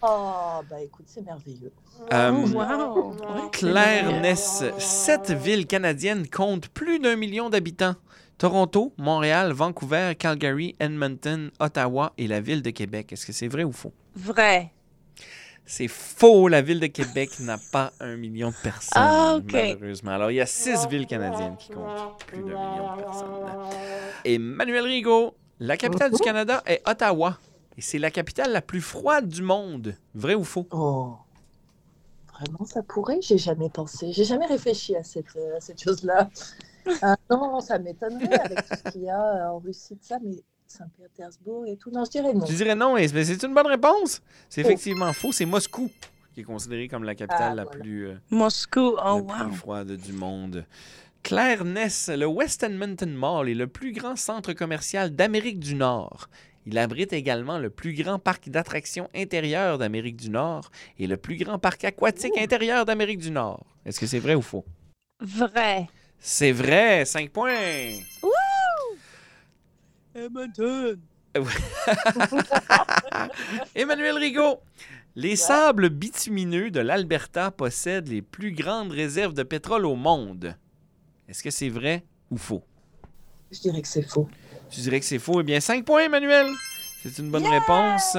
Oh, 0.02 0.61
bah 0.70 0.80
écoute, 0.82 1.06
c'est 1.09 1.24
merveilleux. 1.24 1.72
Euh, 2.12 2.30
Wow. 2.30 3.16
Claire 3.50 4.20
Ness, 4.20 4.62
sept 4.78 5.30
villes 5.32 5.66
canadiennes 5.66 6.28
comptent 6.28 6.68
plus 6.68 6.98
d'un 7.00 7.16
million 7.16 7.50
d'habitants. 7.50 7.94
Toronto, 8.38 8.92
Montréal, 8.98 9.52
Vancouver, 9.52 10.12
Calgary, 10.18 10.76
Edmonton, 10.78 11.50
Ottawa 11.59 12.12
et 12.18 12.26
la 12.28 12.40
ville 12.40 12.62
de 12.62 12.70
Québec. 12.70 13.12
Est-ce 13.12 13.26
que 13.26 13.32
c'est 13.32 13.48
vrai 13.48 13.64
ou 13.64 13.72
faux? 13.72 13.92
Vrai. 14.14 14.72
C'est 15.64 15.88
faux. 15.88 16.46
La 16.48 16.61
ville 16.62 16.78
de 16.78 16.87
Québec 16.87 17.30
n'a 17.40 17.56
pas 17.72 17.92
un 17.98 18.16
million 18.16 18.50
de 18.50 18.54
personnes, 18.62 19.02
Ah, 19.02 19.37
ok. 19.38 19.50
malheureusement. 19.52 20.12
Alors, 20.12 20.30
il 20.30 20.35
y 20.35 20.40
a 20.40 20.46
six 20.46 20.87
villes 20.87 21.06
canadiennes 21.06 21.56
qui 21.56 21.70
comptent 21.72 22.24
plus 22.26 22.38
d'un 22.42 22.70
million 22.70 22.94
de 22.96 23.02
personnes. 23.02 23.28
Emmanuel 24.24 24.85
Rigaud, 24.85 25.35
la 25.60 25.76
capitale 25.76 26.12
du 26.12 26.18
Canada 26.18 26.62
est 26.66 26.82
Ottawa. 26.88 27.38
Et 27.78 27.82
c'est 27.82 27.98
la 27.98 28.10
capitale 28.10 28.52
la 28.52 28.62
plus 28.62 28.80
froide 28.80 29.28
du 29.28 29.42
monde. 29.42 29.94
Vrai 30.14 30.34
ou 30.34 30.44
faux? 30.44 30.66
Oh, 30.70 31.16
vraiment, 32.32 32.64
ça 32.64 32.82
pourrait? 32.82 33.18
J'ai 33.20 33.38
jamais 33.38 33.68
pensé. 33.68 34.12
J'ai 34.12 34.24
jamais 34.24 34.46
réfléchi 34.46 34.96
à 34.96 35.02
cette, 35.02 35.36
euh, 35.36 35.56
à 35.56 35.60
cette 35.60 35.82
chose-là. 35.82 36.30
Ah, 37.02 37.16
non, 37.30 37.60
ça 37.60 37.78
m'étonnerait 37.78 38.38
avec 38.38 38.58
tout 38.66 38.76
ce 38.82 38.92
qu'il 38.92 39.02
y 39.02 39.10
a 39.10 39.52
en 39.52 39.58
Russie 39.58 39.94
de 39.94 40.02
ça, 40.02 40.18
mais 40.22 40.42
Saint-Pétersbourg 40.66 41.66
et 41.66 41.76
tout. 41.76 41.90
Non, 41.90 42.04
je 42.04 42.10
dirais 42.12 42.32
non. 42.32 42.46
Tu 42.46 42.54
dirais 42.54 42.74
non, 42.74 42.94
mais 42.94 43.08
c'est 43.08 43.42
une 43.42 43.54
bonne 43.54 43.66
réponse. 43.66 44.22
C'est 44.48 44.62
effectivement 44.62 45.12
faux. 45.12 45.32
C'est 45.32 45.46
Moscou 45.46 45.90
qui 46.32 46.40
est 46.40 46.44
considérée 46.44 46.86
comme 46.86 47.04
la 47.04 47.14
capitale 47.14 47.52
Ah, 47.52 47.54
la 47.54 47.64
voilà. 47.64 47.80
plus, 47.80 48.08
euh, 48.08 48.14
Moscou, 48.30 48.92
oh 48.92 48.94
la 49.02 49.14
wow. 49.14 49.26
plus 49.48 49.56
froide 49.56 49.92
du 49.92 50.12
monde. 50.12 50.64
Claire 51.26 51.64
Ness, 51.64 52.08
le 52.08 52.24
West 52.24 52.62
Edmonton 52.62 53.12
Mall 53.12 53.48
est 53.48 53.54
le 53.54 53.66
plus 53.66 53.90
grand 53.90 54.14
centre 54.14 54.52
commercial 54.52 55.10
d'Amérique 55.10 55.58
du 55.58 55.74
Nord. 55.74 56.28
Il 56.66 56.78
abrite 56.78 57.12
également 57.12 57.58
le 57.58 57.68
plus 57.68 57.94
grand 57.94 58.20
parc 58.20 58.48
d'attractions 58.48 59.10
intérieur 59.12 59.76
d'Amérique 59.76 60.14
du 60.14 60.30
Nord 60.30 60.70
et 61.00 61.08
le 61.08 61.16
plus 61.16 61.34
grand 61.34 61.58
parc 61.58 61.82
aquatique 61.82 62.38
intérieur 62.38 62.84
d'Amérique 62.84 63.18
du 63.18 63.32
Nord. 63.32 63.66
Est-ce 63.84 63.98
que 63.98 64.06
c'est 64.06 64.20
vrai 64.20 64.36
ou 64.36 64.40
faux? 64.40 64.64
Vrai. 65.18 65.88
C'est 66.20 66.52
vrai, 66.52 67.04
5 67.04 67.30
points. 67.30 67.96
Edmonton. 70.14 71.00
Emmanuel 73.74 74.16
Rigaud. 74.16 74.60
Les 75.16 75.34
sables 75.34 75.88
bitumineux 75.88 76.70
de 76.70 76.78
l'Alberta 76.78 77.50
possèdent 77.50 78.10
les 78.10 78.22
plus 78.22 78.52
grandes 78.52 78.92
réserves 78.92 79.34
de 79.34 79.42
pétrole 79.42 79.86
au 79.86 79.96
monde. 79.96 80.56
Est-ce 81.28 81.42
que 81.42 81.50
c'est 81.50 81.68
vrai 81.68 82.04
ou 82.30 82.36
faux? 82.36 82.62
Je 83.50 83.60
dirais 83.60 83.82
que 83.82 83.88
c'est 83.88 84.02
faux. 84.02 84.28
Tu 84.70 84.80
dirais 84.80 85.00
que 85.00 85.06
c'est 85.06 85.18
faux? 85.18 85.40
Eh 85.40 85.44
bien, 85.44 85.60
5 85.60 85.84
points, 85.84 86.04
Emmanuel. 86.04 86.46
C'est 87.02 87.18
une 87.18 87.30
bonne 87.30 87.46
réponse. 87.46 88.16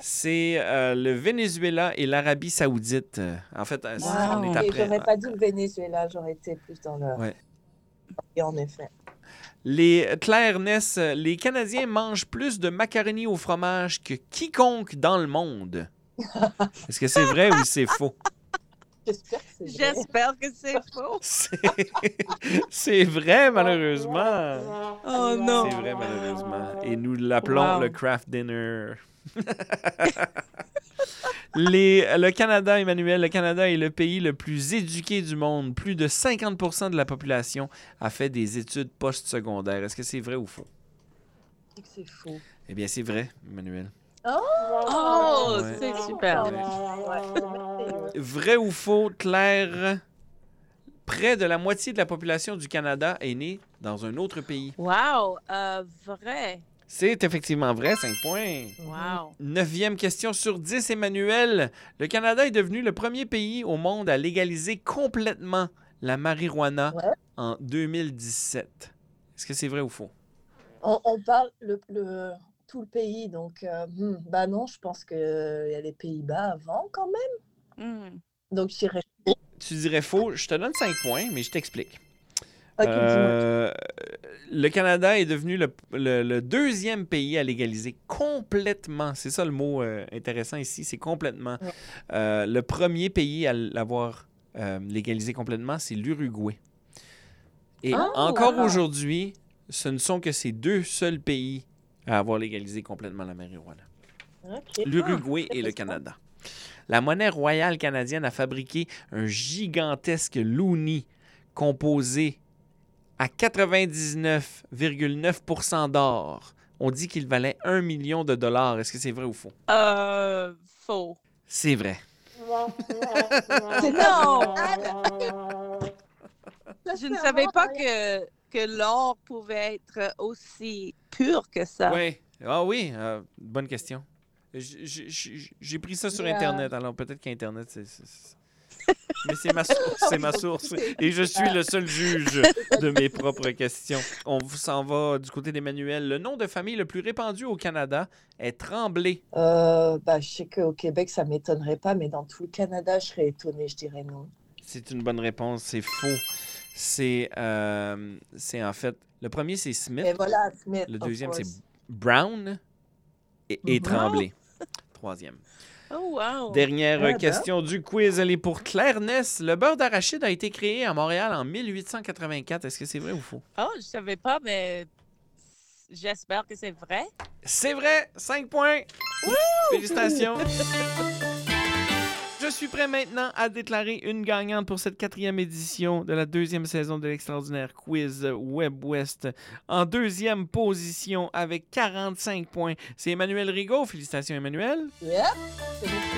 C'est 0.00 0.56
euh, 0.58 0.94
le 0.94 1.12
Venezuela 1.12 1.92
et 1.96 2.06
l'Arabie 2.06 2.50
Saoudite. 2.50 3.18
Euh, 3.18 3.36
En 3.56 3.64
fait, 3.64 3.84
euh, 3.84 3.98
Wow. 4.00 4.08
on 4.38 4.42
est 4.44 4.56
après. 4.56 4.84
J'aurais 4.86 5.00
pas 5.00 5.16
dit 5.16 5.26
le 5.28 5.36
Venezuela, 5.38 6.08
j'aurais 6.12 6.32
été 6.32 6.56
plus 6.56 6.80
dans 6.80 6.96
le. 6.96 7.06
Ouais. 7.20 7.34
Et 8.36 8.42
en 8.42 8.56
effet. 8.56 8.88
Les 9.64 10.08
Claire 10.20 10.58
Ness, 10.58 10.98
les 10.98 11.36
Canadiens 11.36 11.86
mangent 11.86 12.26
plus 12.26 12.58
de 12.58 12.68
macaroni 12.68 13.28
au 13.28 13.36
fromage 13.36 14.02
que 14.02 14.14
quiconque 14.14 14.96
dans 14.96 15.18
le 15.18 15.28
monde. 15.28 15.88
Est-ce 16.88 16.98
que 16.98 17.06
c'est 17.06 17.24
vrai 17.24 17.50
ou 17.52 17.64
c'est 17.64 17.86
faux? 17.86 18.16
J'espère 19.06 19.40
que 19.40 19.44
c'est 19.58 19.64
vrai. 19.64 19.94
J'espère 19.94 20.32
que 20.38 20.46
c'est 20.54 20.78
faux. 20.92 21.18
C'est- 22.70 23.04
vrai, 23.04 23.50
malheureusement. 23.50 24.58
Oh 25.06 25.34
non. 25.38 25.68
C'est 25.70 25.76
vrai, 25.76 25.94
malheureusement. 25.94 26.80
Et 26.82 26.96
nous 26.96 27.14
l'appelons 27.14 27.74
Wow. 27.76 27.80
le 27.80 27.88
craft 27.88 28.28
dinner. 28.30 28.92
Les, 31.54 32.06
le 32.16 32.30
Canada, 32.30 32.80
Emmanuel, 32.80 33.20
le 33.20 33.28
Canada 33.28 33.68
est 33.68 33.76
le 33.76 33.90
pays 33.90 34.20
le 34.20 34.32
plus 34.32 34.72
éduqué 34.72 35.20
du 35.20 35.36
monde. 35.36 35.74
Plus 35.74 35.94
de 35.94 36.08
50% 36.08 36.90
de 36.90 36.96
la 36.96 37.04
population 37.04 37.68
a 38.00 38.08
fait 38.08 38.30
des 38.30 38.56
études 38.58 38.90
postsecondaires. 38.90 39.84
Est-ce 39.84 39.94
que 39.96 40.02
c'est 40.02 40.20
vrai 40.20 40.34
ou 40.36 40.46
faux? 40.46 40.66
Je 41.70 41.74
dis 41.76 41.82
que 41.82 41.88
c'est 41.94 42.04
faux. 42.10 42.40
Eh 42.68 42.74
bien, 42.74 42.88
c'est 42.88 43.02
vrai, 43.02 43.28
Emmanuel. 43.50 43.90
Oh, 44.24 45.58
Ouais. 45.60 45.76
c'est 45.78 45.94
super. 46.06 46.44
Ouais. 46.44 47.22
Vrai 48.14 48.56
ou 48.56 48.70
faux, 48.70 49.10
Claire? 49.18 50.00
Près 51.06 51.36
de 51.36 51.44
la 51.44 51.58
moitié 51.58 51.92
de 51.92 51.98
la 51.98 52.06
population 52.06 52.56
du 52.56 52.68
Canada 52.68 53.16
est 53.20 53.34
née 53.34 53.60
dans 53.80 54.06
un 54.06 54.16
autre 54.16 54.40
pays. 54.40 54.72
Wow, 54.78 55.36
euh, 55.50 55.82
vrai. 56.06 56.60
C'est 56.86 57.24
effectivement 57.24 57.72
vrai, 57.74 57.96
5 57.96 58.14
points. 58.22 58.66
Wow. 58.86 59.32
Neuvième 59.40 59.96
question 59.96 60.32
sur 60.32 60.58
10, 60.58 60.90
Emmanuel. 60.90 61.72
Le 61.98 62.06
Canada 62.06 62.46
est 62.46 62.50
devenu 62.50 62.82
le 62.82 62.92
premier 62.92 63.26
pays 63.26 63.64
au 63.64 63.76
monde 63.76 64.08
à 64.10 64.16
légaliser 64.18 64.76
complètement 64.76 65.68
la 66.02 66.16
marijuana 66.16 66.92
Ouais. 66.94 67.12
en 67.36 67.56
2017. 67.60 68.92
Est-ce 69.36 69.46
que 69.46 69.54
c'est 69.54 69.68
vrai 69.68 69.80
ou 69.80 69.88
faux? 69.88 70.10
On, 70.82 71.00
on 71.04 71.20
parle 71.20 71.50
le, 71.60 71.80
le- 71.88 72.32
tout 72.68 72.80
le 72.80 72.86
pays, 72.86 73.28
donc 73.28 73.62
euh, 73.64 73.86
hmm, 73.86 74.16
bah 74.30 74.46
non, 74.46 74.66
je 74.66 74.78
pense 74.78 75.04
qu'il 75.04 75.16
y 75.18 75.74
a 75.74 75.80
les 75.80 75.92
Pays-Bas 75.92 76.52
avant 76.54 76.88
quand 76.92 77.06
même. 77.06 77.38
Hmm. 77.76 78.18
Donc 78.50 78.70
je 78.70 78.78
dirais. 78.78 79.02
Tu 79.58 79.74
dirais 79.74 80.02
faux. 80.02 80.34
Je 80.34 80.46
te 80.48 80.54
donne 80.54 80.72
5 80.74 80.92
points, 81.02 81.24
mais 81.32 81.42
je 81.42 81.50
t'explique. 81.50 81.98
Ok, 82.78 82.86
dis-moi. 82.86 82.96
Euh, 82.98 83.72
le 84.50 84.68
Canada 84.70 85.18
est 85.18 85.24
devenu 85.26 85.56
le, 85.56 85.72
le- 85.92 86.22
le 86.22 86.42
deuxième 86.42 87.06
pays 87.06 87.38
à 87.38 87.42
légaliser 87.44 87.94
complètement. 88.06 89.14
C'est 89.14 89.30
ça 89.30 89.44
le 89.44 89.50
mot 89.50 89.82
euh, 89.82 90.04
intéressant 90.10 90.56
ici, 90.56 90.82
c'est 90.84 90.98
complètement. 90.98 91.58
Ouais. 91.60 91.68
Euh, 92.12 92.46
le 92.46 92.62
premier 92.62 93.08
pays 93.10 93.46
à 93.46 93.52
l'avoir 93.52 94.26
euh, 94.56 94.80
légalisé 94.80 95.32
complètement, 95.32 95.78
c'est 95.78 95.94
l'Uruguay. 95.94 96.58
Et 97.82 97.94
Ah, 97.94 98.10
encore 98.14 98.56
wow. 98.56 98.64
aujourd'hui, 98.64 99.32
ce 99.68 99.88
ne 99.88 99.98
sont 99.98 100.18
que 100.20 100.32
ces 100.32 100.52
deux 100.52 100.82
seuls 100.82 101.20
pays 101.20 101.64
à 102.06 102.18
avoir 102.18 102.38
légalisé 102.38 102.82
complètement 102.82 103.24
la 103.24 103.34
marijuana. 103.34 103.82
Ok. 104.44 104.82
L'Uruguay 104.86 105.46
Ah, 105.50 105.54
et 105.56 105.62
le. 105.62 105.72
Canada. 105.72 106.16
La 106.92 107.00
monnaie 107.00 107.30
royale 107.30 107.78
canadienne 107.78 108.26
a 108.26 108.30
fabriqué 108.30 108.86
un 109.12 109.26
gigantesque 109.26 110.36
loonie 110.36 111.06
composé 111.54 112.38
à 113.18 113.28
99,9% 113.28 115.90
d'or. 115.90 116.54
On 116.80 116.90
dit 116.90 117.08
qu'il 117.08 117.26
valait 117.26 117.56
1 117.64 117.80
million 117.80 118.24
de 118.24 118.34
dollars. 118.34 118.78
Est-ce 118.78 118.92
que 118.92 118.98
c'est 118.98 119.10
vrai 119.10 119.24
ou 119.24 119.32
faux? 119.32 119.52
Euh, 119.70 120.52
faux. 120.84 121.16
C'est 121.46 121.76
vrai. 121.76 121.98
Non. 122.46 122.66
Je 127.00 127.06
ne 127.06 127.16
savais 127.16 127.46
pas 127.54 127.68
que, 127.68 128.26
que 128.50 128.76
l'or 128.76 129.16
pouvait 129.24 129.76
être 129.76 130.12
aussi 130.18 130.94
pur 131.10 131.48
que 131.48 131.64
ça. 131.64 131.90
Oui. 131.94 132.18
Ah 132.44 132.62
oui, 132.62 132.92
euh, 132.94 133.22
bonne 133.38 133.66
question. 133.66 134.04
J'ai 134.54 135.78
pris 135.78 135.96
ça 135.96 136.10
sur 136.10 136.24
Yeah. 136.24 136.36
Internet. 136.36 136.72
Alors 136.72 136.94
peut-être 136.94 137.20
qu'Internet, 137.20 137.68
c'est... 137.70 137.86
Mais 139.28 139.34
c'est 139.40 139.52
ma, 139.52 139.62
source, 139.62 140.04
c'est 140.08 140.18
ma 140.18 140.32
source. 140.32 140.74
Et 141.00 141.12
je 141.12 141.22
suis 141.22 141.48
le 141.50 141.62
seul 141.62 141.86
juge 141.86 142.42
de 142.80 142.90
mes 142.90 143.08
propres 143.08 143.50
questions. 143.50 144.00
On 144.26 144.40
s'en 144.40 144.84
va 144.84 145.18
du 145.18 145.30
côté 145.30 145.52
d'Emmanuel. 145.52 146.08
Le 146.08 146.18
nom 146.18 146.36
de 146.36 146.46
famille 146.46 146.74
le 146.76 146.84
plus 146.84 147.00
répandu 147.00 147.44
au 147.44 147.56
Canada 147.56 148.08
est 148.38 148.58
Tremblay. 148.58 149.22
Euh, 149.36 149.98
bah, 150.04 150.20
je 150.20 150.28
sais 150.28 150.46
qu'au 150.46 150.72
Québec, 150.72 151.10
ça 151.10 151.24
m'étonnerait 151.24 151.76
pas, 151.76 151.94
mais 151.94 152.08
dans 152.08 152.24
tout 152.24 152.44
le 152.44 152.48
Canada, 152.48 152.98
je 152.98 153.06
serais 153.06 153.28
étonnée, 153.28 153.68
je 153.68 153.76
dirais 153.76 154.02
non. 154.02 154.28
C'est 154.62 154.90
une 154.90 155.02
bonne 155.02 155.20
réponse. 155.20 155.62
C'est 155.62 155.82
faux. 155.82 156.16
C'est 156.74 157.30
euh, 157.38 158.16
c'est 158.34 158.64
en 158.64 158.72
fait... 158.72 158.96
Le 159.20 159.28
premier, 159.28 159.56
c'est 159.56 159.72
Smith. 159.72 160.04
Et 160.04 160.14
voilà, 160.14 160.50
Smith. 160.60 160.86
Le 160.88 160.98
deuxième, 160.98 161.32
c'est. 161.32 161.46
Brown. 161.88 162.58
Et, 163.48 163.60
et. 163.66 163.80
Tremblay. 163.80 164.32
Troisième. 164.94 165.36
Oh, 165.94 166.18
wow. 166.18 166.52
Dernière 166.52 167.00
Ah, 167.02 167.12
ben. 167.12 167.16
question 167.18 167.60
du 167.60 167.82
quiz, 167.82 168.18
elle 168.18 168.30
est 168.30 168.36
pour 168.38 168.62
Claire 168.62 169.00
Ness. 169.00 169.40
Le 169.40 169.56
beurre 169.56 169.76
d'arachide 169.76 170.24
a 170.24 170.30
été 170.30 170.48
créé 170.50 170.86
à 170.86 170.94
Montréal 170.94 171.34
en 171.34 171.44
1884. 171.44 172.64
Est-ce 172.64 172.78
que 172.78 172.86
c'est 172.86 172.98
vrai 172.98 173.12
ou 173.12 173.20
faux? 173.20 173.42
Oh, 173.58 173.68
je 173.76 173.82
savais 173.82 174.16
pas, 174.16 174.38
mais 174.42 174.86
j'espère 175.90 176.46
que 176.46 176.54
c'est 176.56 176.70
vrai. 176.70 177.04
C'est 177.44 177.74
vrai! 177.74 178.10
5 178.16 178.48
points! 178.48 178.80
Félicitations! 179.70 180.36
Je 182.52 182.58
suis 182.58 182.68
prêt 182.68 182.86
maintenant 182.86 183.30
à 183.34 183.48
déclarer 183.48 184.02
une 184.04 184.24
gagnante 184.24 184.66
pour 184.66 184.78
cette 184.78 184.98
quatrième 184.98 185.38
édition 185.38 186.04
de 186.04 186.12
la 186.12 186.26
deuxième 186.26 186.66
saison 186.66 186.98
de 186.98 187.08
l'extraordinaire 187.08 187.72
quiz 187.72 188.28
Web 188.30 188.84
West. 188.84 189.26
En 189.68 189.86
deuxième 189.86 190.46
position 190.46 191.30
avec 191.32 191.70
45 191.70 192.46
points, 192.48 192.74
c'est 192.98 193.12
Emmanuel 193.12 193.48
Rigaud. 193.48 193.86
Félicitations, 193.86 194.36
Emmanuel. 194.36 194.80
Yep. 195.00 195.24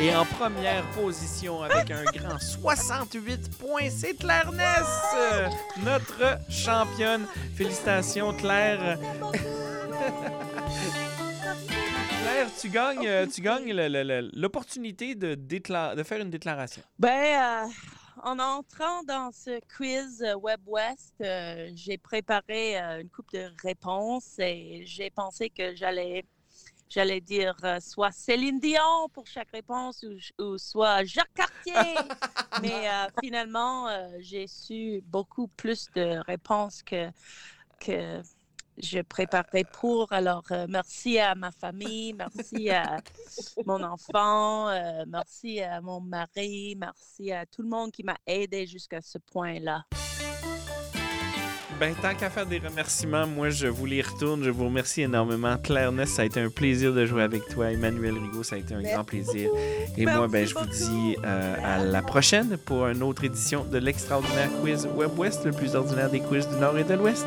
Et 0.03 0.17
en 0.17 0.25
première 0.25 0.85
position 0.91 1.63
avec 1.63 1.93
un 1.93 2.03
grand 2.03 2.41
68 2.41 3.57
points, 3.57 3.89
c'est 3.89 4.15
Claire 4.15 4.51
Ness, 4.51 5.53
notre 5.85 6.41
championne. 6.51 7.27
Félicitations, 7.55 8.35
Claire. 8.35 8.99
Claire, 12.25 12.49
tu 12.59 12.71
gagnes, 12.71 13.07
euh, 13.07 13.27
tu 13.27 13.41
gagnes 13.43 13.73
le- 13.75 13.89
le- 13.89 14.03
le- 14.03 14.31
l'opportunité 14.35 15.15
de, 15.15 15.35
décla- 15.35 15.95
de 15.95 16.03
faire 16.03 16.21
une 16.23 16.31
déclaration. 16.31 16.83
Ben, 16.99 17.67
euh, 17.69 17.71
en 18.23 18.39
entrant 18.39 19.03
dans 19.03 19.31
ce 19.31 19.61
quiz 19.77 20.23
euh, 20.23 20.35
Web 20.37 20.61
West, 20.67 21.13
euh, 21.21 21.71
j'ai 21.75 21.99
préparé 21.99 22.81
euh, 22.81 23.03
une 23.03 23.11
coupe 23.11 23.31
de 23.33 23.51
réponses 23.63 24.39
et 24.39 24.85
j'ai 24.87 25.11
pensé 25.11 25.51
que 25.51 25.75
j'allais 25.75 26.25
j'allais 26.89 27.21
dire 27.21 27.57
euh, 27.65 27.79
soit 27.81 28.13
Céline 28.13 28.59
Dion 28.59 29.09
pour 29.13 29.27
chaque 29.27 29.51
réponse 29.51 30.03
ou, 30.05 30.43
ou 30.43 30.57
soit 30.57 31.05
Jacques 31.05 31.35
Cartier. 31.35 31.75
Mais 32.63 32.89
euh, 32.89 33.07
finalement, 33.23 33.89
euh, 33.89 34.09
j'ai 34.21 34.47
su 34.47 35.03
beaucoup 35.05 35.49
plus 35.49 35.89
de 35.95 36.19
réponses 36.25 36.83
que, 36.83 37.11
que 37.81 38.23
je 38.83 39.01
préparais 39.01 39.65
pour. 39.65 40.13
Alors, 40.13 40.45
euh, 40.51 40.67
merci 40.69 41.19
à 41.19 41.35
ma 41.35 41.51
famille, 41.51 42.13
merci 42.13 42.71
à 42.71 42.99
mon 43.67 43.83
enfant, 43.83 44.69
euh, 44.69 45.05
merci 45.07 45.61
à 45.61 45.81
mon 45.81 46.01
mari, 46.01 46.77
merci 46.79 47.33
à 47.33 47.47
tout 47.47 47.63
le 47.63 47.69
monde 47.69 47.93
qui 47.93 48.03
m'a 48.03 48.17
aidé 48.27 48.67
jusqu'à 48.67 49.01
ce 49.01 49.19
point-là. 49.19 49.85
Ben, 51.81 51.93
tant 52.01 52.15
qu'à 52.15 52.31
faire 52.31 52.47
des 52.47 52.61
remerciements, 52.61 53.27
moi, 53.27 53.51
je 53.51 53.67
vous 53.67 53.85
les 53.85 54.01
retourne. 54.01 54.45
Je 54.45 54.51
vous 54.51 54.67
remercie 54.67 55.03
énormément. 55.03 55.57
Claire 55.59 55.91
Ness, 55.91 56.11
ça 56.11 56.23
a 56.23 56.25
été 56.25 56.41
un 56.41 56.49
plaisir 56.49 56.95
de 56.95 57.05
jouer 57.05 57.25
avec 57.25 57.49
toi. 57.49 57.73
Emmanuel 57.73 58.15
Rigaud, 58.17 58.45
ça 58.45 58.55
a 58.55 58.59
été 58.59 58.75
un 58.75 58.83
grand 58.83 59.03
plaisir. 59.03 59.51
Et 59.97 60.07
moi, 60.07 60.29
ben, 60.29 60.47
je 60.47 60.55
vous 60.55 60.67
dis 60.67 61.17
euh, 61.25 61.57
à 61.65 61.83
la 61.83 62.01
prochaine 62.03 62.57
pour 62.59 62.87
une 62.87 63.03
autre 63.03 63.25
édition 63.25 63.65
de 63.65 63.79
l'extraordinaire 63.79 64.51
quiz 64.63 64.87
Web 64.95 65.19
West, 65.19 65.45
le 65.45 65.51
plus 65.51 65.75
ordinaire 65.75 66.11
des 66.11 66.21
quiz 66.21 66.49
du 66.49 66.55
Nord 66.57 66.79
et 66.79 66.85
de 66.85 66.95
l'Ouest. 66.95 67.27